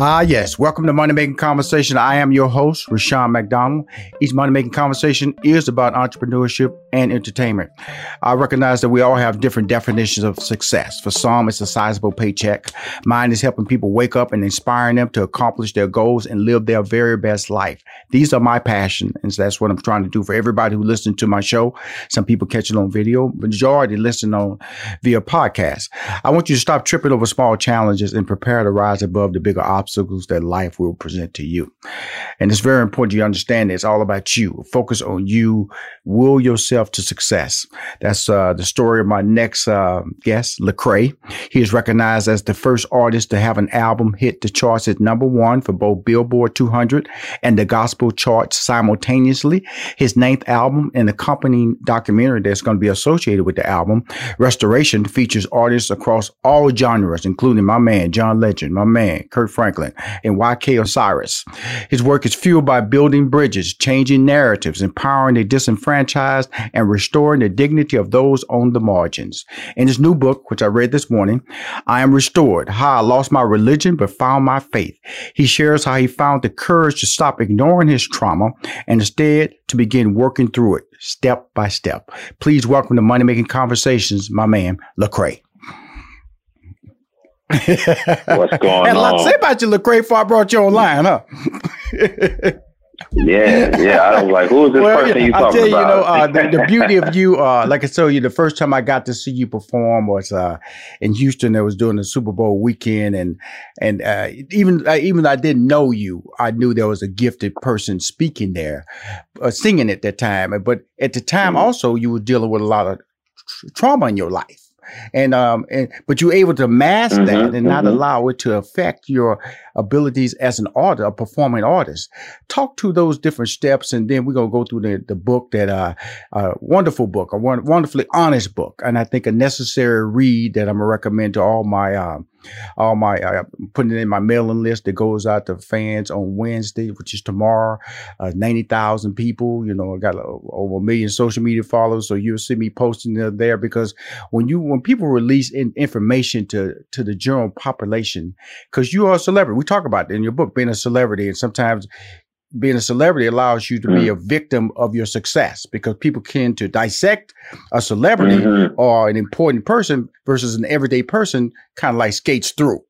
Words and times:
Ah, 0.00 0.20
yes. 0.20 0.60
Welcome 0.60 0.86
to 0.86 0.92
Money 0.92 1.12
Making 1.12 1.34
Conversation. 1.34 1.96
I 1.96 2.14
am 2.14 2.30
your 2.30 2.46
host, 2.46 2.86
Rushion 2.88 3.32
McDonald. 3.32 3.84
Each 4.20 4.32
Money 4.32 4.52
Making 4.52 4.70
Conversation 4.70 5.34
is 5.42 5.66
about 5.66 5.94
entrepreneurship 5.94 6.72
and 6.92 7.12
entertainment. 7.12 7.70
I 8.22 8.32
recognize 8.32 8.80
that 8.80 8.88
we 8.88 9.00
all 9.00 9.16
have 9.16 9.40
different 9.40 9.68
definitions 9.68 10.24
of 10.24 10.38
success. 10.38 11.00
For 11.00 11.10
some, 11.10 11.48
it's 11.48 11.60
a 11.60 11.66
sizable 11.66 12.12
paycheck. 12.12 12.72
Mine 13.04 13.32
is 13.32 13.42
helping 13.42 13.66
people 13.66 13.92
wake 13.92 14.16
up 14.16 14.32
and 14.32 14.42
inspiring 14.42 14.96
them 14.96 15.10
to 15.10 15.22
accomplish 15.22 15.74
their 15.74 15.86
goals 15.86 16.26
and 16.26 16.42
live 16.42 16.66
their 16.66 16.82
very 16.82 17.16
best 17.16 17.50
life. 17.50 17.82
These 18.10 18.32
are 18.32 18.40
my 18.40 18.58
passion, 18.58 19.12
and 19.22 19.32
so 19.32 19.42
that's 19.42 19.60
what 19.60 19.70
I'm 19.70 19.78
trying 19.78 20.04
to 20.04 20.08
do 20.08 20.22
for 20.22 20.34
everybody 20.34 20.74
who 20.74 20.82
listens 20.82 21.16
to 21.16 21.26
my 21.26 21.40
show. 21.40 21.74
Some 22.08 22.24
people 22.24 22.46
catch 22.46 22.70
it 22.70 22.76
on 22.76 22.90
video, 22.90 23.32
majority 23.36 23.96
listen 23.96 24.34
on 24.34 24.58
via 25.02 25.20
podcast. 25.20 25.90
I 26.24 26.30
want 26.30 26.48
you 26.48 26.56
to 26.56 26.60
stop 26.60 26.84
tripping 26.84 27.12
over 27.12 27.26
small 27.26 27.56
challenges 27.56 28.12
and 28.12 28.26
prepare 28.26 28.62
to 28.62 28.70
rise 28.70 29.02
above 29.02 29.32
the 29.32 29.40
bigger 29.40 29.62
obstacles 29.62 30.26
that 30.28 30.42
life 30.42 30.78
will 30.78 30.94
present 30.94 31.34
to 31.34 31.44
you. 31.44 31.72
And 32.40 32.50
it's 32.50 32.60
very 32.60 32.82
important 32.82 33.14
you 33.14 33.24
understand 33.24 33.70
that 33.70 33.74
it's 33.74 33.84
all 33.84 34.02
about 34.02 34.36
you. 34.36 34.64
Focus 34.72 35.02
on 35.02 35.26
you. 35.26 35.68
Will 36.04 36.40
yourself 36.40 36.77
to 36.86 37.02
success. 37.02 37.66
That's 38.00 38.28
uh, 38.28 38.54
the 38.54 38.64
story 38.64 39.00
of 39.00 39.06
my 39.06 39.22
next 39.22 39.68
uh, 39.68 40.02
guest, 40.22 40.60
Lecrae. 40.60 41.14
He 41.50 41.60
is 41.60 41.72
recognized 41.72 42.28
as 42.28 42.42
the 42.42 42.54
first 42.54 42.86
artist 42.90 43.30
to 43.30 43.40
have 43.40 43.58
an 43.58 43.68
album 43.70 44.14
hit 44.18 44.40
the 44.40 44.48
charts 44.48 44.88
at 44.88 45.00
number 45.00 45.26
one 45.26 45.60
for 45.60 45.72
both 45.72 46.04
Billboard 46.04 46.54
200 46.54 47.08
and 47.42 47.58
the 47.58 47.64
gospel 47.64 48.10
charts 48.10 48.56
simultaneously. 48.56 49.66
His 49.96 50.16
ninth 50.16 50.48
album 50.48 50.90
and 50.94 51.08
accompanying 51.08 51.76
documentary 51.84 52.40
that's 52.40 52.62
going 52.62 52.76
to 52.76 52.80
be 52.80 52.88
associated 52.88 53.44
with 53.44 53.56
the 53.56 53.66
album, 53.66 54.04
Restoration, 54.38 55.04
features 55.04 55.46
artists 55.52 55.90
across 55.90 56.30
all 56.44 56.70
genres, 56.70 57.26
including 57.26 57.64
my 57.64 57.78
man, 57.78 58.12
John 58.12 58.40
Legend, 58.40 58.74
my 58.74 58.84
man, 58.84 59.26
Kirk 59.30 59.50
Franklin, 59.50 59.92
and 60.24 60.36
YK 60.36 60.80
Osiris. 60.80 61.44
His 61.90 62.02
work 62.02 62.24
is 62.26 62.34
fueled 62.34 62.64
by 62.64 62.80
building 62.80 63.28
bridges, 63.28 63.74
changing 63.74 64.24
narratives, 64.24 64.82
empowering 64.82 65.34
the 65.34 65.44
disenfranchised, 65.44 66.50
and 66.72 66.88
restoring 66.88 67.40
the 67.40 67.48
dignity 67.48 67.96
of 67.96 68.10
those 68.10 68.44
on 68.44 68.72
the 68.72 68.80
margins. 68.80 69.44
In 69.76 69.88
his 69.88 69.98
new 69.98 70.14
book, 70.14 70.50
which 70.50 70.62
I 70.62 70.66
read 70.66 70.92
this 70.92 71.10
morning, 71.10 71.42
I 71.86 72.00
Am 72.02 72.14
Restored 72.14 72.68
How 72.68 72.98
I 72.98 73.00
Lost 73.00 73.32
My 73.32 73.42
Religion 73.42 73.96
but 73.96 74.10
Found 74.10 74.44
My 74.44 74.60
Faith. 74.60 74.96
He 75.34 75.46
shares 75.46 75.84
how 75.84 75.96
he 75.96 76.06
found 76.06 76.42
the 76.42 76.50
courage 76.50 77.00
to 77.00 77.06
stop 77.06 77.40
ignoring 77.40 77.88
his 77.88 78.06
trauma 78.06 78.50
and 78.86 79.00
instead 79.00 79.54
to 79.68 79.76
begin 79.76 80.14
working 80.14 80.50
through 80.50 80.76
it 80.76 80.84
step 81.00 81.48
by 81.54 81.68
step. 81.68 82.10
Please 82.40 82.66
welcome 82.66 82.96
to 82.96 83.02
Money 83.02 83.24
Making 83.24 83.46
Conversations, 83.46 84.30
my 84.30 84.46
man, 84.46 84.78
Lecrae. 85.00 85.40
What's 87.50 88.58
going 88.58 88.86
Had 88.86 88.96
a 88.96 89.00
lot 89.00 89.14
on? 89.14 89.18
to 89.18 89.24
say 89.24 89.34
about 89.34 89.62
you, 89.62 89.68
Lecrae, 89.68 89.98
before 90.00 90.18
I 90.18 90.24
brought 90.24 90.52
you 90.52 90.58
online, 90.60 91.04
huh? 91.04 91.22
Yeah, 93.12 93.76
yeah. 93.80 94.00
I 94.02 94.22
was 94.22 94.30
like, 94.32 94.50
who 94.50 94.66
is 94.66 94.72
this 94.74 94.82
person 94.82 95.22
you 95.22 95.32
talking 95.32 95.58
tell 95.60 95.68
you, 95.68 95.76
you 95.78 95.82
know, 95.86 96.04
uh, 96.04 96.26
about? 96.28 96.32
the, 96.52 96.58
the 96.58 96.64
beauty 96.66 96.96
of 96.96 97.14
you, 97.16 97.36
uh, 97.36 97.64
like 97.66 97.82
I 97.82 97.86
told 97.86 98.12
you, 98.12 98.20
the 98.20 98.28
first 98.30 98.58
time 98.58 98.74
I 98.74 98.80
got 98.82 99.06
to 99.06 99.14
see 99.14 99.30
you 99.30 99.46
perform 99.46 100.06
was 100.06 100.30
uh, 100.30 100.58
in 101.00 101.14
Houston. 101.14 101.52
That 101.52 101.64
was 101.64 101.74
during 101.74 101.96
the 101.96 102.04
Super 102.04 102.32
Bowl 102.32 102.60
weekend, 102.60 103.16
and 103.16 103.40
and 103.80 104.02
uh, 104.02 104.28
even 104.50 104.86
uh, 104.86 104.96
even 104.96 105.22
though 105.24 105.30
I 105.30 105.36
didn't 105.36 105.66
know 105.66 105.90
you, 105.90 106.22
I 106.38 106.50
knew 106.50 106.74
there 106.74 106.86
was 106.88 107.02
a 107.02 107.08
gifted 107.08 107.54
person 107.56 107.98
speaking 107.98 108.52
there, 108.52 108.84
uh, 109.40 109.50
singing 109.50 109.90
at 109.90 110.02
that 110.02 110.18
time. 110.18 110.62
But 110.62 110.80
at 111.00 111.14
the 111.14 111.20
time, 111.20 111.54
Mhm. 111.54 111.58
also, 111.58 111.94
you 111.94 112.10
were 112.10 112.20
dealing 112.20 112.50
with 112.50 112.60
a 112.62 112.66
lot 112.66 112.86
of 112.86 112.98
tr- 112.98 113.66
trauma 113.74 114.06
in 114.08 114.16
your 114.18 114.30
life. 114.30 114.67
And 115.12 115.34
um 115.34 115.64
and 115.70 115.88
but 116.06 116.20
you're 116.20 116.32
able 116.32 116.54
to 116.54 116.68
mask 116.68 117.16
that 117.16 117.28
Mhm, 117.28 117.56
and 117.56 117.66
not 117.66 117.84
mhm. 117.84 117.88
allow 117.88 118.28
it 118.28 118.38
to 118.40 118.54
affect 118.56 119.08
your 119.08 119.38
abilities 119.76 120.34
as 120.34 120.58
an 120.58 120.66
artist, 120.74 121.06
a 121.06 121.10
performing 121.12 121.64
artist 121.64 122.10
talk 122.48 122.76
to 122.76 122.92
those 122.92 123.18
different 123.18 123.48
steps 123.48 123.92
and 123.92 124.08
then 124.08 124.24
we're 124.24 124.32
going 124.32 124.48
to 124.48 124.52
go 124.52 124.64
through 124.64 124.80
the, 124.80 125.04
the 125.06 125.14
book 125.14 125.50
that 125.52 125.68
uh 125.68 125.94
a 126.32 126.52
wonderful 126.60 127.06
book 127.06 127.32
a 127.32 127.36
wonderfully 127.36 128.06
honest 128.12 128.54
book 128.54 128.80
and 128.84 128.98
i 128.98 129.04
think 129.04 129.26
a 129.26 129.32
necessary 129.32 130.04
read 130.06 130.54
that 130.54 130.68
i'm 130.68 130.76
going 130.76 130.80
to 130.80 130.84
recommend 130.86 131.34
to 131.34 131.42
all 131.42 131.64
my 131.64 131.94
um 131.94 132.26
all 132.76 132.96
my 132.96 133.16
uh, 133.18 133.42
I'm 133.58 133.68
putting 133.74 133.92
it 133.92 133.98
in 133.98 134.08
my 134.08 134.20
mailing 134.20 134.62
list 134.62 134.84
that 134.84 134.92
goes 134.92 135.26
out 135.26 135.46
to 135.46 135.58
fans 135.58 136.10
on 136.10 136.36
wednesday 136.36 136.90
which 136.90 137.14
is 137.14 137.22
tomorrow. 137.22 137.78
Uh 138.20 138.32
90,000 138.34 139.14
people 139.14 139.66
you 139.66 139.74
know 139.74 139.94
i 139.94 139.98
got 139.98 140.14
uh, 140.16 140.22
over 140.50 140.76
a 140.76 140.80
million 140.80 141.08
social 141.08 141.42
media 141.42 141.62
followers 141.62 142.08
so 142.08 142.14
you'll 142.14 142.38
see 142.38 142.54
me 142.54 142.70
posting 142.70 143.14
there 143.36 143.56
because 143.56 143.94
when 144.30 144.48
you 144.48 144.60
when 144.60 144.80
people 144.80 145.08
release 145.08 145.52
in, 145.52 145.72
information 145.76 146.46
to 146.46 146.74
to 146.92 147.02
the 147.02 147.14
general 147.14 147.50
population 147.50 148.34
because 148.70 148.92
you 148.92 149.06
are 149.06 149.14
a 149.14 149.18
celebrity. 149.18 149.56
We 149.56 149.64
talk 149.64 149.84
about 149.84 150.10
in 150.10 150.22
your 150.22 150.32
book 150.32 150.54
being 150.54 150.68
a 150.68 150.74
celebrity 150.74 151.28
and 151.28 151.36
sometimes 151.36 151.86
being 152.58 152.76
a 152.76 152.80
celebrity 152.80 153.26
allows 153.26 153.68
you 153.68 153.78
to 153.80 153.88
be 153.88 154.08
a 154.08 154.14
victim 154.14 154.70
of 154.76 154.94
your 154.94 155.04
success 155.06 155.66
because 155.66 155.96
people 156.00 156.22
tend 156.22 156.56
to 156.58 156.68
dissect 156.68 157.34
a 157.72 157.82
celebrity 157.82 158.36
Mhm. 158.42 158.74
or 158.78 159.08
an 159.08 159.16
important 159.16 159.66
person 159.66 160.08
versus 160.24 160.54
an 160.54 160.64
everyday 160.66 161.02
person 161.02 161.50
kind 161.76 161.94
of 161.94 161.98
like 161.98 162.12
skates 162.14 162.52
through. 162.52 162.80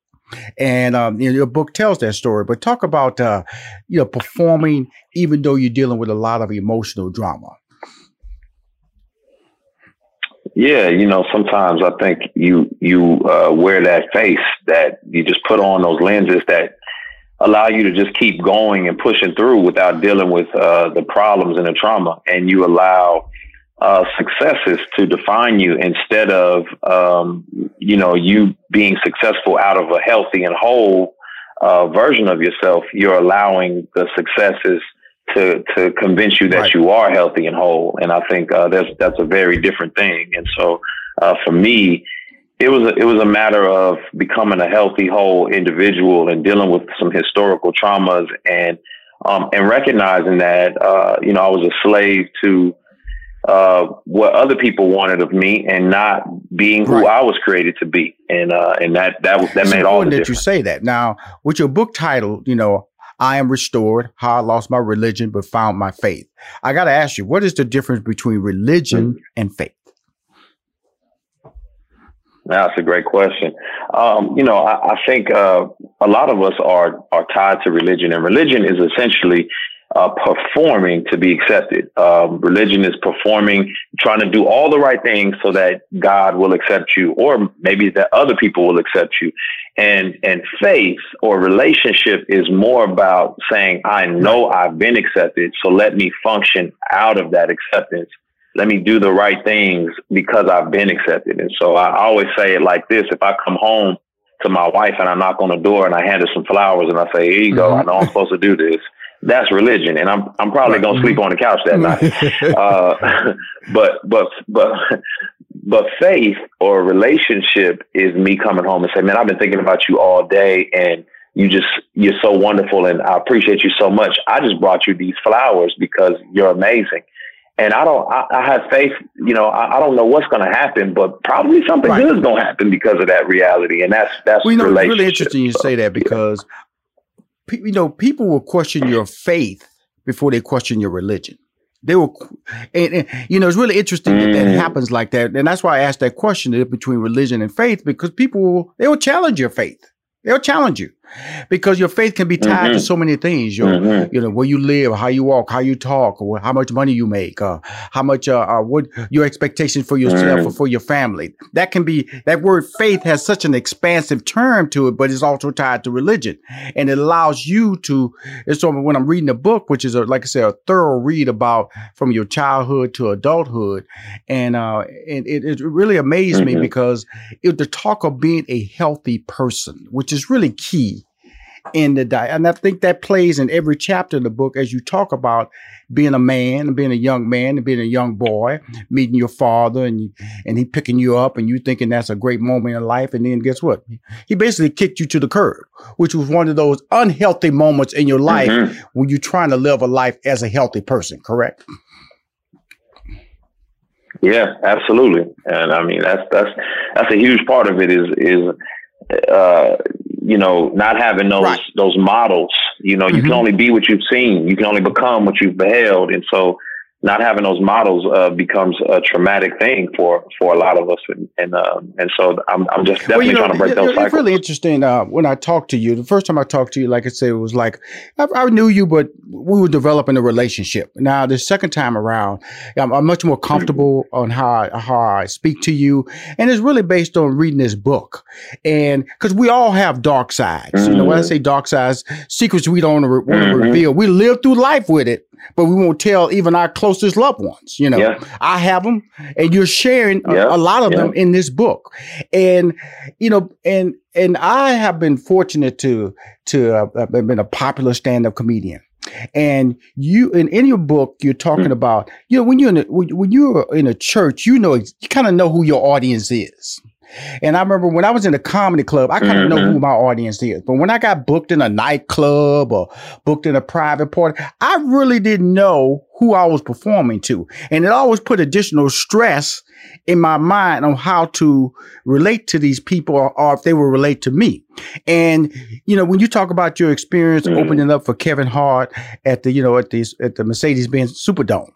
And 0.59 0.95
um, 0.95 1.21
you 1.21 1.31
know, 1.31 1.35
your 1.35 1.47
book 1.47 1.73
tells 1.73 1.99
that 1.99 2.13
story 2.13 2.45
but 2.45 2.61
talk 2.61 2.83
about 2.83 3.19
uh, 3.19 3.43
you 3.89 3.99
know 3.99 4.05
performing 4.05 4.87
even 5.15 5.43
though 5.43 5.55
you're 5.57 5.71
dealing 5.71 5.99
with 5.99 6.11
a 6.11 6.15
lot 6.15 6.43
of 6.43 6.53
emotional 6.53 7.11
drama. 7.11 7.49
Yeah, 10.55 10.89
you 10.89 11.07
know, 11.07 11.25
sometimes 11.33 11.83
I 11.85 11.91
think 12.03 12.23
you 12.35 12.69
you 12.81 13.21
uh, 13.25 13.53
wear 13.53 13.83
that 13.85 14.07
face 14.13 14.39
that 14.67 14.99
you 15.09 15.23
just 15.23 15.41
put 15.47 15.61
on 15.61 15.83
those 15.83 16.01
lenses 16.01 16.43
that 16.49 16.78
allow 17.41 17.69
you 17.69 17.85
to 17.85 17.93
just 17.93 18.17
keep 18.19 18.43
going 18.43 18.89
and 18.89 18.99
pushing 18.99 19.35
through 19.35 19.61
without 19.61 20.01
dealing 20.01 20.31
with 20.31 20.49
uh, 20.55 20.89
the 20.91 21.03
problems 21.03 21.57
and 21.59 21.67
the 21.67 21.73
trauma, 21.73 22.21
and 22.27 22.51
you 22.51 22.65
allow 22.65 23.31
uh, 23.81 24.05
successes 24.17 24.79
to 24.97 25.07
define 25.07 25.61
you 25.61 25.77
instead 25.77 26.31
of 26.31 26.65
um, 26.83 27.45
you 27.79 27.97
know 27.97 28.15
you 28.15 28.55
being 28.71 28.97
successful 29.05 29.57
out 29.59 29.77
of 29.83 29.91
a 29.91 30.01
healthy 30.01 30.45
and 30.45 30.55
whole 30.55 31.15
uh, 31.61 31.87
version 31.89 32.29
of 32.29 32.41
yourself. 32.41 32.85
You're 32.93 33.19
allowing 33.19 33.87
the 33.95 34.09
successes 34.17 34.81
to 35.35 35.63
to 35.77 35.93
convince 35.93 36.41
you 36.41 36.49
that 36.49 36.61
Right. 36.61 36.75
you 36.75 36.91
are 36.91 37.11
healthy 37.11 37.47
and 37.47 37.55
whole. 37.57 37.99
And 38.01 38.11
I 38.11 38.21
think 38.29 38.53
uh, 38.53 38.69
that's 38.69 38.89
that's 38.99 39.19
a 39.19 39.25
very 39.25 39.61
different 39.61 39.95
thing. 39.95 40.31
And 40.35 40.47
so 40.59 40.81
uh, 41.23 41.35
for 41.45 41.53
me, 41.53 42.05
it 42.61 42.71
was 42.71 42.83
a, 42.83 42.95
it 42.97 43.05
was 43.05 43.21
a 43.21 43.27
matter 43.27 43.69
of 43.69 43.99
becoming 44.17 44.61
a 44.61 44.69
healthy 44.69 45.07
whole 45.07 45.47
individual 45.53 46.29
and 46.29 46.45
dealing 46.45 46.71
with 46.71 46.83
some 46.99 47.11
historical 47.11 47.73
traumas 47.73 48.27
and 48.45 48.79
um, 49.25 49.49
and 49.53 49.69
recognizing 49.69 50.39
that 50.39 50.81
uh, 50.81 51.17
you 51.23 51.33
know 51.33 51.41
I 51.41 51.49
was 51.49 51.67
a 51.67 51.89
slave 51.89 52.27
to 52.43 52.75
uh, 53.47 53.87
what 54.05 54.35
other 54.35 54.57
people 54.57 54.91
wanted 54.91 55.23
of 55.23 55.33
me 55.33 55.67
and 55.67 55.91
not 55.91 56.23
being 56.55 56.85
who 56.85 57.05
Right. 57.05 57.07
I 57.07 57.23
was 57.23 57.39
created 57.43 57.77
to 57.79 57.87
be. 57.87 58.17
And 58.29 58.53
uh, 58.53 58.75
and 58.81 58.95
that 58.97 59.23
that 59.23 59.41
was 59.41 59.53
that 59.55 59.63
it's 59.63 59.71
made 59.71 59.85
all 59.85 60.01
the 60.01 60.07
important 60.07 60.27
that 60.27 60.29
you 60.29 60.35
say 60.35 60.63
that 60.63 60.83
now 60.83 61.17
with 61.45 61.59
your 61.59 61.69
book 61.69 61.95
title 61.95 62.43
you 62.45 62.55
know 62.55 62.89
i 63.19 63.39
am 63.39 63.51
restored 63.51 64.11
how 64.17 64.37
i 64.37 64.41
lost 64.41 64.69
my 64.69 64.77
religion 64.77 65.31
but 65.31 65.47
found 65.47 65.79
my 65.79 65.91
faith 65.91 66.29
i 66.63 66.75
got 66.75 66.85
to 66.85 66.91
ask 66.91 67.17
you 67.17 67.25
what 67.25 67.43
is 67.43 67.55
the 67.55 67.65
difference 67.65 68.03
between 68.05 68.41
religion 68.41 69.19
and 69.35 69.57
faith 69.57 69.73
That's 72.49 72.73
a 72.79 72.83
great 72.83 73.05
question. 73.05 73.55
Um, 73.93 74.35
you 74.37 74.43
know, 74.43 74.57
I, 74.57 74.93
I 74.93 74.97
think 75.07 75.31
uh, 75.31 75.67
a 76.01 76.09
lot 76.09 76.31
of 76.31 76.41
us 76.43 76.55
are 76.65 77.05
are 77.13 77.27
tied 77.35 77.59
to 77.65 77.71
religion, 77.71 78.13
and 78.13 78.25
religion 78.25 78.65
is 78.65 78.81
essentially 78.91 79.49
uh, 79.95 80.09
performing 80.09 81.05
to 81.11 81.19
be 81.19 81.33
accepted. 81.33 81.91
Um, 81.99 82.41
religion 82.41 82.85
is 82.87 82.95
performing, 83.03 83.75
trying 84.01 84.21
to 84.21 84.31
do 84.31 84.47
all 84.47 84.71
the 84.71 84.79
right 84.79 85.03
things 85.03 85.35
so 85.43 85.53
that 85.53 85.83
God 85.99 86.37
will 86.37 86.55
accept 86.55 86.93
you, 86.97 87.13
or 87.13 87.51
maybe 87.61 87.91
that 87.91 88.09
other 88.15 88.35
people 88.37 88.67
will 88.67 88.79
accept 88.79 89.17
you. 89.21 89.31
And 89.77 90.15
and 90.23 90.41
faith 90.61 90.99
or 91.23 91.39
relationship 91.39 92.25
is 92.31 92.51
more 92.51 92.85
about 92.85 93.37
saying, 93.53 93.83
I 93.85 94.07
know 94.07 94.49
I've 94.49 94.79
been 94.79 94.97
accepted, 94.97 95.53
so 95.63 95.69
let 95.69 95.97
me 95.97 96.11
function 96.23 96.73
out 96.91 97.21
of 97.21 97.33
that 97.33 97.51
acceptance 97.51 98.09
let 98.59 98.67
me 98.67 98.79
do 98.79 98.99
the 98.99 99.13
right 99.13 99.43
things 99.45 99.93
because 100.11 100.47
I've 100.51 100.73
been 100.73 100.91
accepted. 100.91 101.39
And 101.39 101.51
so 101.61 101.77
I 101.77 101.97
always 101.97 102.27
say 102.37 102.57
it 102.57 102.61
like 102.61 102.89
this. 102.89 103.05
If 103.13 103.23
I 103.23 103.37
come 103.45 103.57
home 103.59 103.97
to 104.43 104.49
my 104.49 104.69
wife 104.69 104.95
and 104.99 105.09
I 105.09 105.15
knock 105.15 105.41
on 105.41 105.51
the 105.51 105.57
door 105.57 105.87
and 105.87 105.95
I 105.95 106.05
hand 106.05 106.23
her 106.23 106.29
some 106.35 106.45
flowers 106.45 106.89
and 106.89 106.99
I 106.99 107.07
say, 107.15 107.31
here 107.31 107.43
you 107.43 107.55
go. 107.55 107.73
I 107.75 107.85
know 107.85 107.93
I'm 107.93 108.09
supposed 108.09 108.33
to 108.33 108.39
do 108.39 108.57
this. 108.57 108.81
That's 109.23 109.51
religion. 109.53 109.97
And 109.97 110.11
I'm, 110.11 110.31
I'm 110.41 110.51
probably 110.51 110.81
going 110.81 110.97
to 110.97 111.03
sleep 111.03 111.19
on 111.21 111.31
the 111.31 111.37
couch 111.37 111.61
that 111.67 111.79
night. 111.79 112.13
Uh, 112.57 113.35
but, 113.73 114.01
but, 114.05 114.27
but, 114.49 114.73
but 115.63 115.85
faith 116.01 116.37
or 116.59 116.83
relationship 116.83 117.83
is 117.95 118.13
me 118.17 118.37
coming 118.37 118.65
home 118.65 118.83
and 118.83 118.93
say, 118.95 119.03
man, 119.03 119.17
I've 119.17 119.29
been 119.29 119.39
thinking 119.39 119.61
about 119.61 119.83
you 119.89 120.01
all 120.01 120.27
day 120.27 120.69
and 120.73 121.05
you 121.35 121.49
just, 121.49 121.69
you're 121.95 122.19
so 122.21 122.33
wonderful. 122.33 122.87
And 122.87 123.03
I 123.03 123.17
appreciate 123.19 123.63
you 123.63 123.71
so 123.79 123.89
much. 123.89 124.19
I 124.27 124.41
just 124.41 124.61
brought 124.61 124.89
you 124.89 124.97
these 124.97 125.15
flowers 125.23 125.77
because 125.79 126.15
you're 126.33 126.51
amazing. 126.51 127.03
And 127.59 127.75
I 127.75 127.85
don't, 127.85 128.11
I, 128.11 128.25
I 128.31 128.47
have 128.47 128.71
faith, 128.71 128.93
you 129.17 129.35
know, 129.35 129.47
I, 129.47 129.77
I 129.77 129.81
don't 129.81 129.97
know 129.97 130.05
what's 130.05 130.29
going 130.29 130.43
to 130.43 130.57
happen, 130.57 130.95
but 130.95 131.23
probably 131.25 131.67
something 131.67 131.91
Right. 131.91 132.05
good 132.05 132.19
is 132.19 132.23
going 132.23 132.37
to 132.37 132.45
happen 132.45 132.71
because 132.71 133.01
of 133.01 133.09
that 133.09 133.27
reality. 133.27 133.83
And 133.83 133.93
that's, 133.93 134.13
that's 134.25 134.45
well 134.45 134.53
you 134.53 134.59
know 134.59 134.69
it's 134.77 134.89
really 134.89 135.07
interesting 135.07 135.43
you 135.43 135.53
So, 135.53 135.61
say 135.61 135.75
that 135.75 135.93
because 135.93 136.45
you 137.53 137.73
know, 137.73 137.89
people 137.89 138.29
will 138.29 138.41
question 138.41 138.89
your 138.89 139.07
faith 139.07 139.67
before 140.05 140.31
they 140.31 140.41
question 140.41 140.81
your 140.81 140.91
religion. 140.91 141.39
They 141.83 141.95
will, 141.95 142.17
and, 142.75 142.93
and, 142.93 143.27
you 143.29 143.39
know, 143.39 143.47
it's 143.47 143.57
really 143.57 143.79
interesting 143.79 144.19
that 144.19 144.33
that 144.33 144.47
mm. 144.47 144.55
happens 144.57 144.91
like 144.91 145.13
that, 145.13 145.37
and 145.37 145.47
that's 145.47 145.63
why 145.63 145.79
I 145.79 145.83
asked 145.83 146.01
that 146.01 146.17
question 146.17 146.53
between 146.69 146.99
religion 146.99 147.41
and 147.41 147.55
faith 147.55 147.85
because 147.85 148.11
people 148.11 148.41
will, 148.41 148.75
they 148.79 148.89
will 148.89 148.97
challenge 148.97 149.39
your 149.39 149.51
faith. 149.51 149.81
They'll 150.25 150.41
challenge 150.41 150.81
you 150.81 150.93
because 151.49 151.79
your 151.79 151.89
faith 151.89 152.15
can 152.15 152.29
be 152.29 152.37
tied 152.37 152.71
mm-hmm. 152.71 152.73
to 152.75 152.81
so 152.81 152.97
many 152.97 153.17
things. 153.17 153.57
Your, 153.57 153.69
mm-hmm. 153.69 154.15
you 154.15 154.21
know, 154.21 154.31
where 154.31 154.47
you 154.47 154.59
live, 154.59 154.95
how 154.95 155.09
you 155.09 155.25
walk, 155.25 155.51
how 155.51 155.59
you 155.59 155.77
talk, 155.77 156.21
or 156.21 156.39
how 156.39 156.53
much 156.53 156.73
money 156.73 156.93
you 156.93 157.07
make, 157.07 157.41
uh, 157.41 157.59
how 157.91 158.03
much, 158.03 158.29
uh, 158.29 158.41
uh, 158.41 158.63
what 158.63 158.87
your 159.11 159.25
expectations 159.25 159.87
for 159.87 159.99
yourself 159.99 160.41
mm-hmm. 160.41 160.49
or 160.49 160.51
for 160.51 160.67
your 160.67 160.81
family. 160.81 161.35
That 161.53 161.71
can 161.71 161.85
be 161.85 162.09
that 162.27 162.43
word 162.43 162.65
faith 162.79 163.03
has 163.03 163.25
such 163.25 163.45
an 163.45 163.55
expansive 163.55 164.25
term 164.25 164.71
to 164.71 164.89
it, 164.89 164.93
but 164.93 165.11
it's 165.11 165.23
also 165.23 165.51
tied 165.51 165.85
to 165.85 165.91
religion, 165.91 166.39
and 166.75 166.91
it 166.91 166.99
allows 166.99 167.47
you 167.47 167.77
to. 167.79 168.15
And 168.47 168.57
so 168.57 168.71
when 168.71 168.97
I'm 168.97 169.07
reading 169.07 169.29
a 169.29 169.35
book, 169.35 169.69
which 169.69 169.85
is 169.85 169.95
a, 169.95 170.05
like 170.05 170.23
I 170.23 170.27
said, 170.27 170.45
a 170.45 170.53
thorough 170.67 170.99
read 170.99 171.29
about 171.29 171.71
from 171.95 172.13
your 172.13 172.25
childhood 172.25 172.95
to 172.95 173.11
adulthood, 173.11 173.87
and 174.29 174.57
uh, 174.57 174.85
and 175.09 175.27
it, 175.27 175.45
it 175.45 175.61
really 175.61 175.97
amazed 175.97 176.45
me 176.45 176.53
mm-hmm. 176.53 176.63
because 176.63 177.07
it 177.43 177.59
the 177.59 177.67
talk 177.67 178.05
of 178.05 178.21
being 178.21 178.45
a 178.49 178.65
healthy 178.65 179.19
person, 179.19 179.87
which 179.91 180.13
is 180.13 180.31
really 180.31 180.51
key 180.51 180.98
in 181.73 181.95
the 181.95 182.05
diet. 182.05 182.31
And 182.31 182.47
I 182.47 182.53
think 182.53 182.81
that 182.81 183.03
plays 183.03 183.39
in 183.39 183.51
every 183.51 183.77
chapter 183.77 184.19
of 184.19 184.23
the 184.23 184.31
book 184.31 184.57
as 184.57 184.73
you 184.73 184.81
talk 184.81 185.13
about 185.13 185.51
being 185.93 186.15
a 186.15 186.19
man, 186.19 186.67
and 186.67 186.77
being 186.77 186.93
a 186.93 186.97
young 186.97 187.29
man, 187.29 187.57
and 187.57 187.65
being 187.65 187.81
a 187.81 187.85
young 187.85 188.15
boy, 188.15 188.61
meeting 188.91 189.15
your 189.15 189.29
father, 189.29 189.87
and 189.87 190.01
you, 190.01 190.13
and 190.45 190.59
he 190.59 190.65
picking 190.65 190.99
you 190.99 191.17
up, 191.17 191.39
and 191.39 191.49
you 191.49 191.59
thinking 191.59 191.89
that's 191.89 192.11
a 192.11 192.15
great 192.15 192.41
moment 192.41 192.77
in 192.77 192.85
life, 192.85 193.15
and 193.15 193.25
then 193.25 193.39
guess 193.39 193.63
what? 193.63 193.85
He 194.27 194.35
basically 194.35 194.71
kicked 194.71 195.01
you 195.01 195.07
to 195.07 195.19
the 195.19 195.29
curb, 195.29 195.65
which 195.97 196.15
was 196.15 196.29
one 196.29 196.49
of 196.49 196.57
those 196.57 196.83
unhealthy 196.91 197.51
moments 197.51 197.95
in 197.95 198.07
your 198.07 198.19
life 198.19 198.51
mm-hmm. 198.51 198.79
when 198.93 199.09
you're 199.09 199.19
trying 199.19 199.49
to 199.51 199.57
live 199.57 199.81
a 199.81 199.87
life 199.87 200.19
as 200.27 200.43
a 200.43 200.49
healthy 200.49 200.83
person. 200.83 201.21
Correct? 201.21 201.65
Yeah, 204.21 204.55
absolutely. 204.63 205.33
And 205.47 205.73
I 205.73 205.85
mean 205.85 206.01
that's 206.01 206.23
that's 206.31 206.51
that's 206.95 207.13
a 207.13 207.17
huge 207.17 207.47
part 207.47 207.69
of 207.69 207.81
it 207.81 207.91
is 207.91 208.07
is 208.17 208.49
uh, 209.31 209.77
you 210.29 210.37
know, 210.37 210.69
not 210.75 210.99
having 210.99 211.31
those 211.31 211.43
right. 211.43 211.61
those 211.75 211.97
models. 211.97 212.53
You 212.81 212.99
know, 212.99 213.07
mm-hmm. 213.07 213.17
you 213.17 213.23
can 213.23 213.31
mm-hmm. 213.31 213.39
only 213.39 213.53
be 213.53 213.71
what 213.71 213.89
you've 213.89 214.07
seen. 214.13 214.47
You 214.47 214.57
can 214.57 214.67
only 214.67 214.83
become 214.83 215.25
what 215.25 215.41
you've 215.41 215.57
beheld, 215.57 216.13
and 216.13 216.23
so 216.31 216.59
not 217.01 217.21
having 217.21 217.45
those 217.45 217.61
models 217.61 218.05
uh, 218.13 218.31
becomes 218.31 218.77
a 218.89 219.01
traumatic 219.01 219.53
thing 219.61 219.89
for 219.97 220.25
for 220.37 220.53
a 220.53 220.59
lot 220.59 220.77
of 220.77 220.91
us, 220.91 220.99
and 221.09 221.29
and, 221.39 221.55
uh, 221.55 221.81
and 221.97 222.11
so 222.19 222.37
I'm 222.49 222.69
I'm 222.71 222.85
just 222.85 223.03
definitely 223.03 223.17
well, 223.17 223.27
you 223.27 223.33
know, 223.35 223.39
trying 223.39 223.53
to 223.53 223.59
break 223.59 223.75
those 223.77 223.89
cycles. 223.91 224.07
It's 224.07 224.15
really 224.15 224.35
interesting. 224.35 224.83
Uh, 224.83 225.05
when 225.05 225.25
I 225.25 225.37
talked 225.37 225.71
to 225.71 225.77
you, 225.77 225.95
the 225.95 226.03
first 226.03 226.27
time 226.27 226.39
I 226.39 226.43
talked 226.43 226.73
to 226.73 226.81
you, 226.81 226.89
like 226.89 227.07
I 227.07 227.11
said, 227.11 227.29
it 227.29 227.35
was 227.35 227.55
like 227.55 227.79
I, 228.19 228.27
I, 228.35 228.47
knew 228.47 228.67
you, 228.67 228.85
but 228.85 229.11
we 229.31 229.61
were 229.61 229.69
developing 229.69 230.17
a 230.17 230.23
relationship. 230.23 230.91
Now 230.97 231.25
the 231.25 231.39
second 231.39 231.71
time 231.71 231.97
around, 231.97 232.43
I'm, 232.77 232.93
I'm 232.93 233.07
much 233.07 233.25
more 233.25 233.39
comfortable 233.39 234.05
mm-hmm. 234.05 234.17
on 234.17 234.31
how 234.31 234.49
I, 234.49 234.79
how 234.79 234.99
I 234.99 235.27
speak 235.27 235.61
to 235.63 235.73
you, 235.73 236.05
and 236.37 236.51
it's 236.51 236.61
really 236.61 236.83
based 236.83 237.17
on 237.17 237.37
reading 237.37 237.59
this 237.59 237.77
book, 237.77 238.25
and 238.65 239.05
because 239.05 239.35
we 239.35 239.49
all 239.49 239.71
have 239.71 240.03
dark 240.03 240.33
sides. 240.33 240.73
Mm-hmm. 240.75 240.91
You 240.91 240.97
know, 240.99 241.05
when 241.05 241.19
I 241.19 241.21
mm-hmm. 241.21 241.29
say 241.29 241.39
dark 241.39 241.69
sides, 241.69 242.03
secrets 242.29 242.67
we 242.67 242.81
don't 242.81 243.03
want 243.03 243.05
to 243.05 243.33
mm-hmm. 243.33 243.55
reveal. 243.55 243.95
We 243.95 244.09
live 244.09 244.43
through 244.43 244.57
life 244.57 244.89
with 244.89 245.07
it 245.07 245.29
but 245.57 245.65
we 245.67 245.75
won't 245.75 246.01
tell 246.01 246.33
even 246.33 246.55
our 246.55 246.69
closest 246.69 247.17
loved 247.17 247.41
ones. 247.41 247.79
You 247.79 247.91
know, 247.91 247.99
yeah. 247.99 248.19
I 248.41 248.59
have 248.59 248.83
them, 248.83 249.03
and 249.37 249.55
you're 249.55 249.67
sharing 249.67 250.23
a, 250.25 250.35
yeah. 250.35 250.55
a 250.55 250.57
lot 250.57 250.83
of 250.83 250.93
yeah. 250.93 250.99
them 250.99 251.15
in 251.15 251.33
this 251.33 251.51
book, 251.51 251.93
and 252.33 252.75
you 253.19 253.31
know, 253.31 253.51
and 253.65 253.95
and 254.15 254.37
I 254.37 254.73
have 254.73 254.99
been 254.99 255.17
fortunate 255.17 255.79
to 255.79 256.15
to 256.47 256.75
uh, 256.75 256.87
have 256.99 257.27
been 257.27 257.39
a 257.39 257.45
popular 257.45 257.95
stand 257.95 258.27
up 258.27 258.35
comedian. 258.35 258.81
And 259.35 259.77
you, 259.95 260.31
in, 260.33 260.49
in 260.49 260.67
your 260.67 260.77
book, 260.77 261.17
you're 261.23 261.33
talking 261.33 261.67
mm. 261.67 261.73
about, 261.73 262.11
you 262.29 262.37
know, 262.37 262.43
when 262.45 262.59
you're 262.59 262.69
in 262.69 262.77
a, 262.79 262.83
when 262.89 263.33
you're 263.33 263.67
in 263.75 263.87
a 263.87 263.95
church, 263.95 264.45
you 264.45 264.59
know, 264.59 264.75
you 264.75 265.09
kind 265.09 265.27
of 265.27 265.35
know 265.35 265.49
who 265.49 265.63
your 265.63 265.95
audience 265.95 266.31
is. 266.31 266.81
And 267.43 267.57
I 267.57 267.61
remember 267.61 267.89
when 267.89 268.05
I 268.05 268.11
was 268.11 268.27
in 268.27 268.35
a 268.35 268.39
comedy 268.39 268.83
club, 268.83 269.11
I 269.11 269.21
kind 269.21 269.33
of 269.33 269.37
mm-hmm. 269.37 269.49
know 269.49 269.63
who 269.63 269.71
mm-hmm. 269.73 269.81
my 269.81 269.89
audience 269.89 270.43
is. 270.43 270.63
But 270.63 270.75
when 270.75 270.91
I 270.91 270.99
got 270.99 271.27
booked 271.27 271.53
in 271.53 271.63
a 271.63 271.69
nightclub 271.69 272.73
or 272.73 272.89
booked 273.25 273.47
in 273.47 273.57
a 273.57 273.61
private 273.61 274.09
party, 274.09 274.43
I 274.61 274.77
really 274.87 275.21
didn't 275.21 275.53
know 275.53 276.05
who 276.19 276.35
I 276.35 276.45
was 276.45 276.61
performing 276.61 277.21
to. 277.23 277.47
And 277.71 277.85
it 277.85 277.91
always 277.91 278.21
put 278.21 278.41
additional 278.41 278.91
stress 278.91 279.63
in 280.07 280.21
my 280.21 280.37
mind 280.37 280.85
on 280.85 280.97
how 280.97 281.27
to 281.27 281.73
relate 282.05 282.47
to 282.49 282.59
these 282.59 282.81
people 282.81 283.15
or, 283.15 283.39
or 283.39 283.55
if 283.55 283.63
they 283.63 283.73
will 283.73 283.85
relate 283.85 284.23
to 284.23 284.31
me. 284.31 284.65
And, 285.07 285.53
you 285.87 285.97
know, 285.97 286.05
when 286.05 286.21
you 286.21 286.29
talk 286.29 286.51
about 286.51 286.81
your 286.81 286.91
experience 286.91 287.47
mm-hmm. 287.47 287.59
opening 287.59 287.91
up 287.91 288.05
for 288.05 288.15
Kevin 288.15 288.47
Hart 288.47 288.93
at 289.25 289.45
the, 289.45 289.53
you 289.53 289.63
know, 289.63 289.79
at 289.79 289.91
the, 289.91 290.05
at 290.21 290.35
the 290.35 290.45
Mercedes-Benz 290.45 291.25
Superdome, 291.25 291.71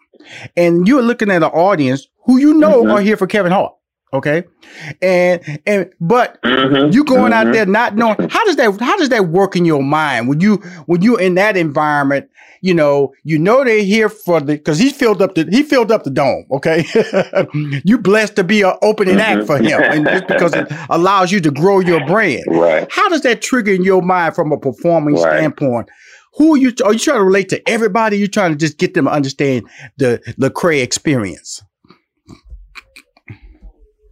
and 0.55 0.87
you're 0.87 1.01
looking 1.01 1.29
at 1.31 1.43
an 1.43 1.49
audience 1.49 2.07
who 2.25 2.37
you 2.37 2.53
know 2.53 2.83
mm-hmm. 2.83 2.91
are 2.91 3.01
here 3.01 3.17
for 3.17 3.27
Kevin 3.27 3.51
Hart. 3.51 3.73
Okay. 4.13 4.43
And 5.01 5.61
and 5.65 5.89
but 5.99 6.39
mm-hmm, 6.43 6.91
you 6.91 7.03
going 7.03 7.31
mm-hmm. 7.31 7.47
out 7.47 7.51
there 7.51 7.65
not 7.65 7.95
knowing 7.95 8.29
how 8.29 8.45
does 8.45 8.55
that 8.57 8.79
how 8.79 8.95
does 8.95 9.09
that 9.09 9.29
work 9.29 9.55
in 9.55 9.65
your 9.65 9.81
mind 9.81 10.27
when 10.27 10.39
you 10.39 10.57
when 10.85 11.01
you're 11.01 11.19
in 11.19 11.33
that 11.35 11.57
environment, 11.57 12.29
you 12.61 12.75
know, 12.75 13.11
you 13.23 13.39
know 13.39 13.63
they're 13.63 13.83
here 13.83 14.09
for 14.09 14.39
the 14.39 14.53
because 14.53 14.77
he 14.77 14.91
filled 14.91 15.21
up 15.21 15.33
the 15.33 15.47
he 15.49 15.63
filled 15.63 15.91
up 15.91 16.03
the 16.03 16.11
dome, 16.11 16.45
okay? 16.51 16.85
you 17.83 17.97
blessed 17.97 18.35
to 18.35 18.43
be 18.43 18.61
an 18.61 18.75
opening 18.83 19.15
mm-hmm. 19.15 19.39
act 19.39 19.47
for 19.47 19.57
him 19.57 19.81
and 19.81 20.05
just 20.05 20.27
because 20.27 20.53
it 20.53 20.67
allows 20.91 21.31
you 21.31 21.41
to 21.41 21.49
grow 21.49 21.79
your 21.79 22.05
brand. 22.05 22.43
Right. 22.47 22.87
How 22.91 23.09
does 23.09 23.21
that 23.21 23.41
trigger 23.41 23.73
in 23.73 23.83
your 23.83 24.03
mind 24.03 24.35
from 24.35 24.51
a 24.51 24.59
performing 24.59 25.15
right. 25.15 25.39
standpoint? 25.39 25.89
Who 26.35 26.53
are 26.53 26.57
you 26.57 26.71
are 26.85 26.93
you 26.93 26.99
trying 26.99 27.17
to 27.17 27.23
relate 27.23 27.49
to 27.49 27.67
everybody? 27.67 28.17
You're 28.17 28.27
trying 28.27 28.51
to 28.51 28.57
just 28.57 28.77
get 28.77 28.93
them 28.93 29.05
to 29.05 29.11
understand 29.11 29.67
the 29.97 30.21
Lecrae 30.39 30.83
experience? 30.83 31.63